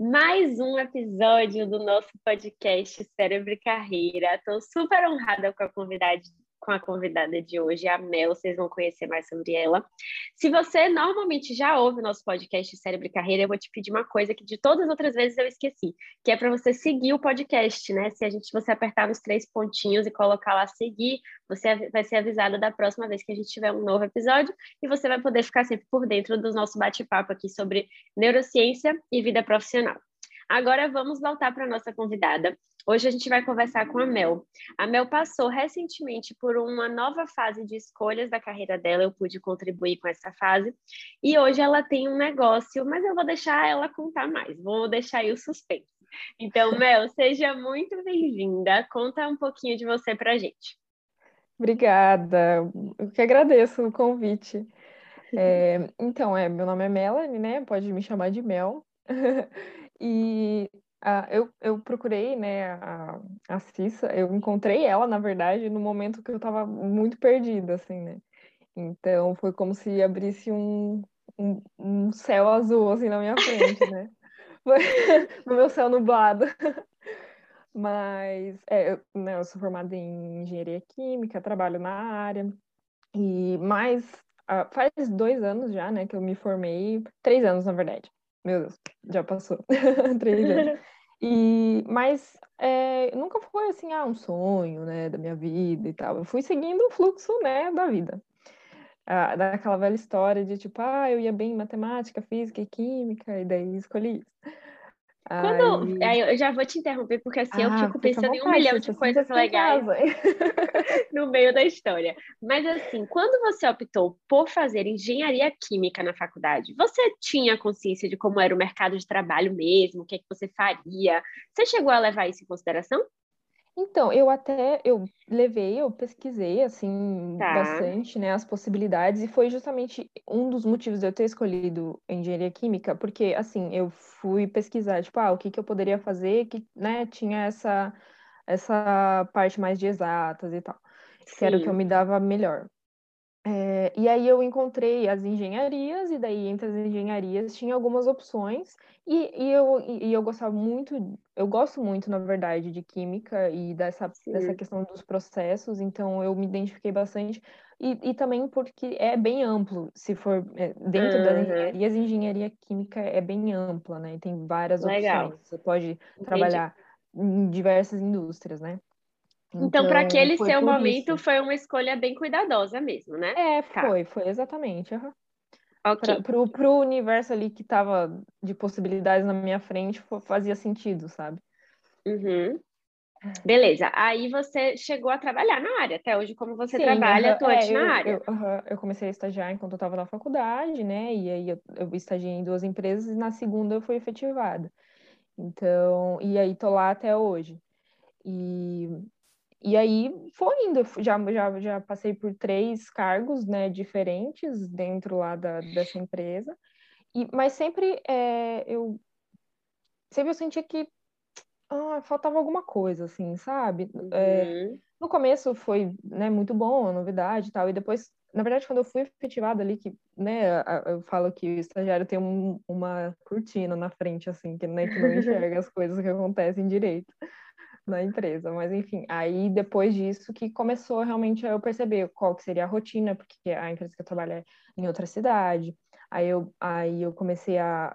mais 0.00 0.60
um 0.60 0.78
episódio 0.78 1.68
do 1.68 1.80
nosso 1.80 2.08
podcast 2.24 3.04
Cérebro 3.16 3.50
e 3.50 3.56
Carreira. 3.56 4.36
Estou 4.36 4.60
super 4.60 5.08
honrada 5.08 5.52
com 5.52 5.64
a 5.64 5.68
convidada 5.68 6.22
com 6.68 6.72
a 6.72 6.78
convidada 6.78 7.40
de 7.40 7.58
hoje, 7.58 7.88
a 7.88 7.96
Mel, 7.96 8.34
vocês 8.34 8.54
vão 8.54 8.68
conhecer 8.68 9.06
mais 9.06 9.26
sobre 9.26 9.54
ela. 9.54 9.82
Se 10.36 10.50
você 10.50 10.86
normalmente 10.90 11.54
já 11.54 11.80
ouve 11.80 12.00
o 12.00 12.02
nosso 12.02 12.22
podcast 12.22 12.76
Cérebro 12.76 13.06
e 13.06 13.10
Carreira, 13.10 13.44
eu 13.44 13.48
vou 13.48 13.56
te 13.56 13.70
pedir 13.72 13.90
uma 13.90 14.04
coisa 14.04 14.34
que 14.34 14.44
de 14.44 14.58
todas 14.58 14.84
as 14.84 14.90
outras 14.90 15.14
vezes 15.14 15.38
eu 15.38 15.46
esqueci, 15.46 15.94
que 16.22 16.30
é 16.30 16.36
para 16.36 16.50
você 16.50 16.74
seguir 16.74 17.14
o 17.14 17.18
podcast, 17.18 17.90
né? 17.94 18.10
Se 18.10 18.22
a 18.22 18.28
gente 18.28 18.52
você 18.52 18.70
apertar 18.70 19.08
nos 19.08 19.18
três 19.18 19.50
pontinhos 19.50 20.06
e 20.06 20.10
colocar 20.10 20.52
lá 20.52 20.66
seguir, 20.66 21.22
você 21.48 21.88
vai 21.88 22.04
ser 22.04 22.16
avisada 22.16 22.58
da 22.58 22.70
próxima 22.70 23.08
vez 23.08 23.22
que 23.22 23.32
a 23.32 23.34
gente 23.34 23.48
tiver 23.48 23.72
um 23.72 23.82
novo 23.82 24.04
episódio 24.04 24.54
e 24.82 24.86
você 24.86 25.08
vai 25.08 25.22
poder 25.22 25.42
ficar 25.44 25.64
sempre 25.64 25.86
por 25.90 26.06
dentro 26.06 26.36
do 26.36 26.52
nosso 26.52 26.78
bate-papo 26.78 27.32
aqui 27.32 27.48
sobre 27.48 27.88
neurociência 28.14 28.94
e 29.10 29.22
vida 29.22 29.42
profissional. 29.42 29.98
Agora 30.46 30.86
vamos 30.86 31.18
voltar 31.18 31.50
para 31.54 31.64
a 31.64 31.68
nossa 31.68 31.94
convidada. 31.94 32.58
Hoje 32.90 33.06
a 33.06 33.10
gente 33.10 33.28
vai 33.28 33.44
conversar 33.44 33.86
com 33.86 33.98
a 33.98 34.06
Mel. 34.06 34.46
A 34.78 34.86
Mel 34.86 35.06
passou 35.06 35.48
recentemente 35.48 36.34
por 36.40 36.56
uma 36.56 36.88
nova 36.88 37.26
fase 37.26 37.62
de 37.66 37.76
escolhas 37.76 38.30
da 38.30 38.40
carreira 38.40 38.78
dela, 38.78 39.02
eu 39.02 39.12
pude 39.12 39.38
contribuir 39.38 39.98
com 39.98 40.08
essa 40.08 40.32
fase. 40.40 40.74
E 41.22 41.38
hoje 41.38 41.60
ela 41.60 41.82
tem 41.82 42.08
um 42.08 42.16
negócio, 42.16 42.86
mas 42.86 43.04
eu 43.04 43.14
vou 43.14 43.26
deixar 43.26 43.68
ela 43.68 43.90
contar 43.90 44.26
mais, 44.26 44.58
vou 44.62 44.88
deixar 44.88 45.18
aí 45.18 45.30
o 45.30 45.36
suspense. 45.36 45.86
Então, 46.40 46.70
Mel, 46.80 47.06
seja 47.10 47.52
muito 47.52 48.02
bem-vinda. 48.02 48.88
Conta 48.90 49.28
um 49.28 49.36
pouquinho 49.36 49.76
de 49.76 49.84
você 49.84 50.14
para 50.14 50.32
a 50.32 50.38
gente. 50.38 50.78
Obrigada, 51.58 52.70
eu 52.98 53.10
que 53.10 53.20
agradeço 53.20 53.86
o 53.86 53.92
convite. 53.92 54.66
É, 55.36 55.90
então, 55.98 56.34
é, 56.34 56.48
meu 56.48 56.64
nome 56.64 56.86
é 56.86 56.88
Melanie, 56.88 57.38
né? 57.38 57.60
Pode 57.66 57.92
me 57.92 58.00
chamar 58.00 58.30
de 58.30 58.40
Mel. 58.40 58.82
E 60.00 60.70
ah, 61.02 61.26
eu, 61.30 61.50
eu 61.60 61.80
procurei, 61.80 62.36
né, 62.36 62.72
a, 62.74 63.20
a 63.48 63.60
Cissa, 63.60 64.08
eu 64.14 64.34
encontrei 64.34 64.84
ela, 64.84 65.06
na 65.06 65.18
verdade, 65.18 65.70
no 65.70 65.80
momento 65.80 66.22
que 66.22 66.30
eu 66.30 66.36
estava 66.36 66.66
muito 66.66 67.18
perdida, 67.18 67.74
assim, 67.74 68.00
né? 68.00 68.18
Então, 68.76 69.34
foi 69.36 69.52
como 69.52 69.74
se 69.74 70.02
abrisse 70.02 70.52
um, 70.52 71.02
um, 71.38 71.62
um 71.78 72.12
céu 72.12 72.48
azul, 72.48 72.92
assim, 72.92 73.08
na 73.08 73.18
minha 73.20 73.38
frente, 73.38 73.86
né? 73.86 74.10
no 75.46 75.56
meu 75.56 75.68
céu 75.70 75.88
nublado. 75.88 76.46
Mas, 77.74 78.58
é, 78.68 78.92
eu, 78.92 79.00
né, 79.14 79.38
eu 79.38 79.44
sou 79.44 79.60
formada 79.60 79.94
em 79.94 80.42
engenharia 80.42 80.80
química, 80.80 81.40
trabalho 81.40 81.78
na 81.78 81.90
área, 81.92 82.52
e 83.14 83.58
mais, 83.58 84.04
uh, 84.50 84.68
faz 84.72 84.92
dois 85.10 85.42
anos 85.42 85.72
já, 85.72 85.90
né, 85.90 86.06
que 86.06 86.16
eu 86.16 86.20
me 86.20 86.34
formei, 86.34 87.02
três 87.22 87.44
anos, 87.44 87.66
na 87.66 87.72
verdade. 87.72 88.10
Meu 88.44 88.60
Deus, 88.60 88.80
já 89.10 89.24
passou. 89.24 89.64
Três 90.20 90.50
anos. 90.50 90.80
E, 91.20 91.82
mas 91.88 92.38
é, 92.60 93.10
nunca 93.16 93.40
foi 93.40 93.70
assim, 93.70 93.92
ah, 93.92 94.04
um 94.04 94.14
sonho, 94.14 94.84
né, 94.84 95.08
da 95.08 95.18
minha 95.18 95.34
vida 95.34 95.88
e 95.88 95.92
tal. 95.92 96.18
Eu 96.18 96.24
fui 96.24 96.42
seguindo 96.42 96.80
o 96.82 96.90
fluxo, 96.90 97.32
né, 97.42 97.72
da 97.72 97.88
vida. 97.88 98.22
Ah, 99.04 99.34
daquela 99.34 99.76
velha 99.76 99.94
história 99.96 100.44
de 100.44 100.56
tipo, 100.56 100.80
ah, 100.80 101.10
eu 101.10 101.18
ia 101.18 101.32
bem 101.32 101.52
em 101.52 101.56
matemática, 101.56 102.22
física 102.22 102.60
e 102.60 102.66
química, 102.66 103.40
e 103.40 103.44
daí 103.44 103.76
escolhi 103.76 104.18
isso. 104.18 104.30
Quando, 105.28 106.02
aí 106.02 106.20
eu 106.20 106.36
já 106.36 106.50
vou 106.50 106.64
te 106.64 106.78
interromper, 106.78 107.18
porque 107.18 107.40
assim, 107.40 107.62
ah, 107.62 107.64
eu 107.64 107.86
fico 107.86 107.98
pensando 107.98 108.34
em 108.34 108.42
um 108.42 108.50
milhão 108.50 108.78
de 108.78 108.94
coisas 108.94 109.28
legais 109.28 109.84
no 111.12 111.30
meio 111.30 111.52
da 111.52 111.62
história. 111.62 112.16
Mas 112.42 112.64
assim, 112.64 113.04
quando 113.06 113.38
você 113.42 113.68
optou 113.68 114.18
por 114.26 114.48
fazer 114.48 114.86
engenharia 114.86 115.52
química 115.60 116.02
na 116.02 116.14
faculdade, 116.14 116.74
você 116.76 117.02
tinha 117.20 117.58
consciência 117.58 118.08
de 118.08 118.16
como 118.16 118.40
era 118.40 118.54
o 118.54 118.58
mercado 118.58 118.96
de 118.96 119.06
trabalho 119.06 119.54
mesmo, 119.54 120.02
o 120.02 120.06
que, 120.06 120.14
é 120.14 120.18
que 120.18 120.24
você 120.28 120.48
faria? 120.48 121.22
Você 121.54 121.66
chegou 121.66 121.90
a 121.90 121.98
levar 121.98 122.26
isso 122.28 122.42
em 122.42 122.46
consideração? 122.46 123.04
Então, 123.80 124.12
eu 124.12 124.28
até 124.28 124.80
eu 124.84 125.04
levei, 125.30 125.80
eu 125.80 125.88
pesquisei 125.92 126.64
assim 126.64 127.44
tá. 127.44 127.48
bastante, 127.48 128.18
né, 128.18 128.32
as 128.32 128.44
possibilidades 128.44 129.22
e 129.22 129.28
foi 129.28 129.48
justamente 129.50 130.10
um 130.28 130.50
dos 130.50 130.64
motivos 130.64 130.98
de 130.98 131.06
eu 131.06 131.12
ter 131.12 131.22
escolhido 131.24 132.02
engenharia 132.08 132.50
química, 132.50 132.96
porque 132.96 133.34
assim, 133.38 133.72
eu 133.72 133.88
fui 133.88 134.48
pesquisar, 134.48 135.00
tipo, 135.04 135.20
ah, 135.20 135.30
o 135.30 135.38
que 135.38 135.48
que 135.50 135.60
eu 135.60 135.64
poderia 135.64 135.96
fazer 135.98 136.46
que, 136.46 136.66
né, 136.74 137.06
tinha 137.06 137.44
essa 137.46 137.94
essa 138.46 139.28
parte 139.34 139.60
mais 139.60 139.78
de 139.78 139.86
exatas 139.86 140.52
e 140.54 140.60
tal, 140.62 140.78
Sim. 141.26 141.38
que 141.38 141.44
era 141.44 141.58
o 141.58 141.60
que 141.60 141.68
eu 141.68 141.74
me 141.74 141.84
dava 141.84 142.18
melhor. 142.20 142.68
É, 143.50 143.94
e 143.98 144.06
aí 144.06 144.28
eu 144.28 144.42
encontrei 144.42 145.08
as 145.08 145.24
engenharias, 145.24 146.10
e 146.10 146.18
daí 146.18 146.48
entre 146.48 146.66
as 146.68 146.74
engenharias 146.74 147.56
tinha 147.56 147.74
algumas 147.74 148.06
opções, 148.06 148.76
e, 149.06 149.42
e, 149.42 149.50
eu, 149.50 149.80
e 149.80 150.12
eu 150.12 150.22
gostava 150.22 150.54
muito, 150.54 150.94
eu 151.34 151.46
gosto 151.46 151.82
muito, 151.82 152.10
na 152.10 152.18
verdade, 152.18 152.70
de 152.70 152.82
química 152.82 153.48
e 153.48 153.72
dessa, 153.74 154.12
dessa 154.26 154.54
questão 154.54 154.84
dos 154.84 155.00
processos, 155.00 155.80
então 155.80 156.22
eu 156.22 156.34
me 156.34 156.44
identifiquei 156.44 156.92
bastante, 156.92 157.40
e, 157.80 158.10
e 158.10 158.12
também 158.12 158.46
porque 158.46 158.96
é 159.00 159.16
bem 159.16 159.42
amplo, 159.44 159.90
se 159.94 160.14
for 160.14 160.44
é, 160.54 160.74
dentro 160.74 161.16
uhum. 161.18 161.24
das 161.24 161.38
engenharias, 161.38 161.94
engenharia 161.94 162.52
química 162.60 163.00
é 163.00 163.20
bem 163.22 163.54
ampla, 163.54 163.98
né? 163.98 164.16
E 164.16 164.18
tem 164.18 164.46
várias 164.46 164.84
Legal. 164.84 165.28
opções, 165.28 165.48
você 165.48 165.56
pode 165.56 165.98
Entendi. 166.16 166.26
trabalhar 166.26 166.76
em 167.14 167.48
diversas 167.48 168.02
indústrias, 168.02 168.60
né? 168.60 168.78
Então, 169.54 169.66
então 169.66 169.86
para 169.86 170.00
aquele 170.00 170.36
seu 170.36 170.60
momento, 170.60 171.14
isso. 171.14 171.24
foi 171.24 171.40
uma 171.40 171.54
escolha 171.54 171.96
bem 171.96 172.14
cuidadosa 172.14 172.80
mesmo, 172.80 173.16
né? 173.16 173.32
É, 173.36 173.62
tá. 173.62 173.82
foi, 173.82 174.04
foi 174.04 174.28
exatamente. 174.28 174.94
Uhum. 174.94 175.12
Okay. 175.86 176.22
Para 176.22 176.40
o 176.40 176.48
pro 176.48 176.72
universo 176.78 177.32
ali 177.32 177.48
que 177.48 177.62
estava 177.62 178.20
de 178.42 178.52
possibilidades 178.52 179.26
na 179.26 179.32
minha 179.32 179.58
frente, 179.58 180.02
fazia 180.22 180.54
sentido, 180.54 181.08
sabe? 181.08 181.38
Uhum. 182.06 182.60
Beleza. 183.44 183.90
Aí 183.94 184.28
você 184.28 184.76
chegou 184.76 185.10
a 185.10 185.18
trabalhar 185.18 185.60
na 185.60 185.82
área, 185.82 185.96
até 185.96 186.16
hoje, 186.16 186.34
como 186.34 186.56
você 186.56 186.76
Sim, 186.76 186.84
trabalha 186.84 187.32
atuante 187.32 187.70
é, 187.70 187.72
na 187.72 187.94
área. 187.94 188.10
Eu, 188.10 188.22
eu, 188.66 188.78
comecei 188.78 189.08
a 189.08 189.10
estagiar 189.10 189.50
enquanto 189.50 189.72
eu 189.72 189.76
estava 189.76 189.96
na 189.96 190.06
faculdade, 190.06 190.84
né? 190.84 191.14
E 191.14 191.30
aí 191.30 191.48
eu, 191.48 191.60
eu 191.76 191.90
estagiei 191.94 192.32
em 192.32 192.44
duas 192.44 192.62
empresas 192.62 193.08
e 193.08 193.14
na 193.14 193.30
segunda 193.30 193.74
eu 193.74 193.80
fui 193.80 193.96
efetivada. 193.96 194.70
Então, 195.36 196.18
e 196.20 196.38
aí 196.38 196.54
tô 196.54 196.70
lá 196.70 196.90
até 196.90 197.16
hoje. 197.16 197.60
E 198.24 198.88
e 199.62 199.76
aí 199.76 200.12
foi 200.34 200.54
indo, 200.66 200.82
já, 200.98 201.18
já, 201.32 201.60
já 201.60 201.80
passei 201.80 202.14
por 202.14 202.34
três 202.34 202.88
cargos 202.90 203.46
né, 203.46 203.68
diferentes 203.68 204.68
dentro 204.68 205.18
lá 205.18 205.34
da, 205.34 205.60
dessa 205.60 205.98
empresa, 205.98 206.56
e, 207.14 207.26
mas 207.32 207.54
sempre 207.54 208.00
é, 208.08 208.64
eu 208.66 209.00
sempre 210.12 210.30
eu 210.30 210.34
sentia 210.34 210.62
que 210.62 210.88
ah, 211.70 212.00
faltava 212.02 212.38
alguma 212.38 212.62
coisa, 212.62 213.04
assim, 213.04 213.36
sabe? 213.36 213.90
É, 213.94 214.44
uhum. 214.44 214.74
É, 214.74 214.78
no 215.00 215.08
começo 215.08 215.54
foi 215.54 215.92
né, 216.02 216.30
muito 216.30 216.54
bom, 216.54 216.86
a 216.86 216.92
novidade 216.92 217.48
e 217.48 217.52
tal, 217.52 217.68
e 217.68 217.72
depois, 217.72 218.10
na 218.32 218.42
verdade, 218.42 218.66
quando 218.66 218.78
eu 218.78 218.84
fui 218.84 219.02
efetivada 219.02 219.62
ali, 219.62 219.76
que 219.76 219.94
né, 220.16 220.62
eu 220.86 221.02
falo 221.02 221.30
que 221.30 221.46
o 221.46 221.58
estagiário 221.58 222.06
tem 222.06 222.18
um, 222.18 222.60
uma 222.66 223.14
cortina 223.24 223.76
na 223.76 223.90
frente, 223.90 224.30
assim, 224.30 224.56
que, 224.56 224.66
né, 224.66 224.86
que 224.86 224.98
não 224.98 225.12
enxerga 225.12 225.58
as 225.58 225.68
coisas 225.68 226.00
que 226.00 226.08
acontecem 226.08 226.66
direito 226.66 227.12
na 227.90 228.02
empresa, 228.02 228.52
mas 228.52 228.72
enfim, 228.72 229.04
aí 229.08 229.48
depois 229.50 229.94
disso 229.94 230.32
que 230.32 230.50
começou 230.50 231.02
realmente 231.02 231.44
eu 231.44 231.60
perceber 231.60 232.08
qual 232.14 232.34
que 232.34 232.42
seria 232.42 232.64
a 232.64 232.66
rotina, 232.66 233.14
porque 233.14 233.50
a 233.50 233.70
empresa 233.70 233.94
que 233.94 234.00
eu 234.00 234.06
trabalho 234.06 234.32
é 234.32 234.44
em 234.76 234.86
outra 234.86 235.06
cidade, 235.06 235.76
aí 236.10 236.28
eu, 236.28 236.54
aí 236.60 237.02
eu 237.02 237.12
comecei 237.12 237.58
a, 237.58 237.88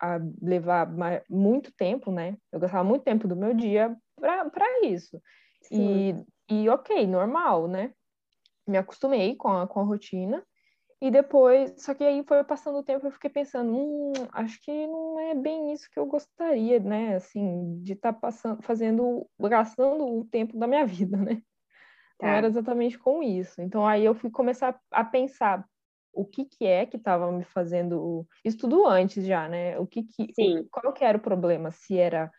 a 0.00 0.18
levar 0.40 0.88
muito 1.28 1.72
tempo, 1.72 2.10
né? 2.10 2.36
Eu 2.52 2.60
gastava 2.60 2.84
muito 2.84 3.02
tempo 3.02 3.26
do 3.26 3.36
meu 3.36 3.54
dia 3.54 3.96
para 4.20 4.80
isso. 4.84 5.20
E, 5.70 6.14
e 6.48 6.68
ok, 6.68 7.06
normal, 7.06 7.68
né? 7.68 7.92
Me 8.66 8.78
acostumei 8.78 9.34
com 9.34 9.48
a, 9.48 9.66
com 9.66 9.80
a 9.80 9.84
rotina, 9.84 10.44
e 11.00 11.10
depois, 11.10 11.74
só 11.78 11.94
que 11.94 12.02
aí 12.04 12.24
foi 12.26 12.42
passando 12.44 12.78
o 12.78 12.82
tempo, 12.82 13.06
eu 13.06 13.12
fiquei 13.12 13.30
pensando, 13.30 13.72
hum, 13.72 14.12
acho 14.32 14.60
que 14.62 14.86
não 14.86 15.18
é 15.20 15.34
bem 15.34 15.72
isso 15.72 15.88
que 15.90 15.98
eu 15.98 16.06
gostaria, 16.06 16.80
né? 16.80 17.16
Assim, 17.16 17.80
de 17.82 17.92
estar 17.94 18.12
tá 18.12 18.18
passando, 18.20 18.62
fazendo, 18.62 19.28
gastando 19.40 20.04
o 20.06 20.24
tempo 20.24 20.58
da 20.58 20.66
minha 20.66 20.84
vida, 20.86 21.16
né? 21.16 21.42
Tá. 22.18 22.26
Não 22.26 22.34
era 22.34 22.46
exatamente 22.48 22.98
com 22.98 23.22
isso. 23.22 23.60
Então 23.62 23.86
aí 23.86 24.04
eu 24.04 24.14
fui 24.14 24.30
começar 24.30 24.78
a 24.90 25.04
pensar 25.04 25.64
o 26.12 26.24
que 26.26 26.44
que 26.46 26.66
é 26.66 26.84
que 26.84 26.96
estava 26.96 27.30
me 27.30 27.44
fazendo 27.44 28.26
isso 28.44 28.58
tudo 28.58 28.86
antes 28.86 29.24
já, 29.24 29.48
né? 29.48 29.78
O 29.78 29.86
que 29.86 30.02
que 30.02 30.32
Sim. 30.34 30.68
qual 30.70 30.92
que 30.92 31.04
era 31.04 31.18
o 31.18 31.20
problema? 31.20 31.70
Se 31.70 31.96
era 31.96 32.30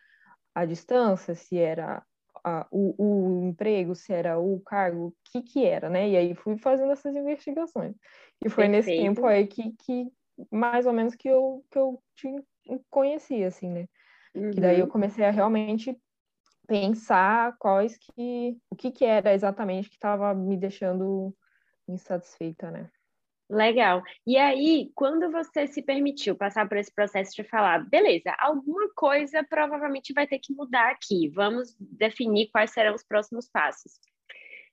a 0.54 0.64
distância, 0.66 1.34
se 1.34 1.58
era 1.58 2.02
a, 2.44 2.66
o, 2.70 2.94
o 2.98 3.48
emprego, 3.48 3.94
se 3.94 4.12
era 4.12 4.38
o 4.38 4.60
cargo, 4.60 5.08
o 5.08 5.14
que 5.24 5.42
que 5.42 5.64
era, 5.64 5.88
né? 5.88 6.08
E 6.08 6.16
aí 6.16 6.34
fui 6.34 6.56
fazendo 6.58 6.92
essas 6.92 7.14
investigações. 7.14 7.94
E 8.44 8.48
foi 8.48 8.68
Perfeito. 8.68 8.88
nesse 8.88 9.02
tempo 9.02 9.26
aí 9.26 9.46
que, 9.46 9.72
que 9.84 10.12
mais 10.50 10.86
ou 10.86 10.92
menos 10.92 11.14
que 11.14 11.28
eu, 11.28 11.64
que 11.70 11.78
eu 11.78 12.02
te 12.14 12.28
conheci, 12.88 13.44
assim, 13.44 13.70
né? 13.70 13.86
Uhum. 14.34 14.50
Que 14.50 14.60
daí 14.60 14.78
eu 14.78 14.86
uhum. 14.86 14.90
comecei 14.90 15.24
a 15.24 15.30
realmente 15.30 15.96
pensar 16.66 17.56
quais 17.58 17.98
que... 17.98 18.56
O 18.70 18.76
que 18.76 18.90
que 18.90 19.04
era 19.04 19.34
exatamente 19.34 19.88
que 19.88 19.96
estava 19.96 20.32
me 20.34 20.56
deixando 20.56 21.34
insatisfeita, 21.88 22.70
né? 22.70 22.88
Legal. 23.50 24.00
E 24.24 24.36
aí, 24.36 24.92
quando 24.94 25.28
você 25.32 25.66
se 25.66 25.82
permitiu 25.82 26.36
passar 26.36 26.68
por 26.68 26.78
esse 26.78 26.94
processo 26.94 27.32
de 27.34 27.42
falar, 27.42 27.84
beleza, 27.84 28.32
alguma 28.38 28.88
coisa 28.94 29.44
provavelmente 29.50 30.12
vai 30.12 30.24
ter 30.24 30.38
que 30.38 30.54
mudar 30.54 30.88
aqui, 30.92 31.28
vamos 31.30 31.74
definir 31.80 32.48
quais 32.52 32.70
serão 32.70 32.94
os 32.94 33.02
próximos 33.02 33.48
passos. 33.48 33.98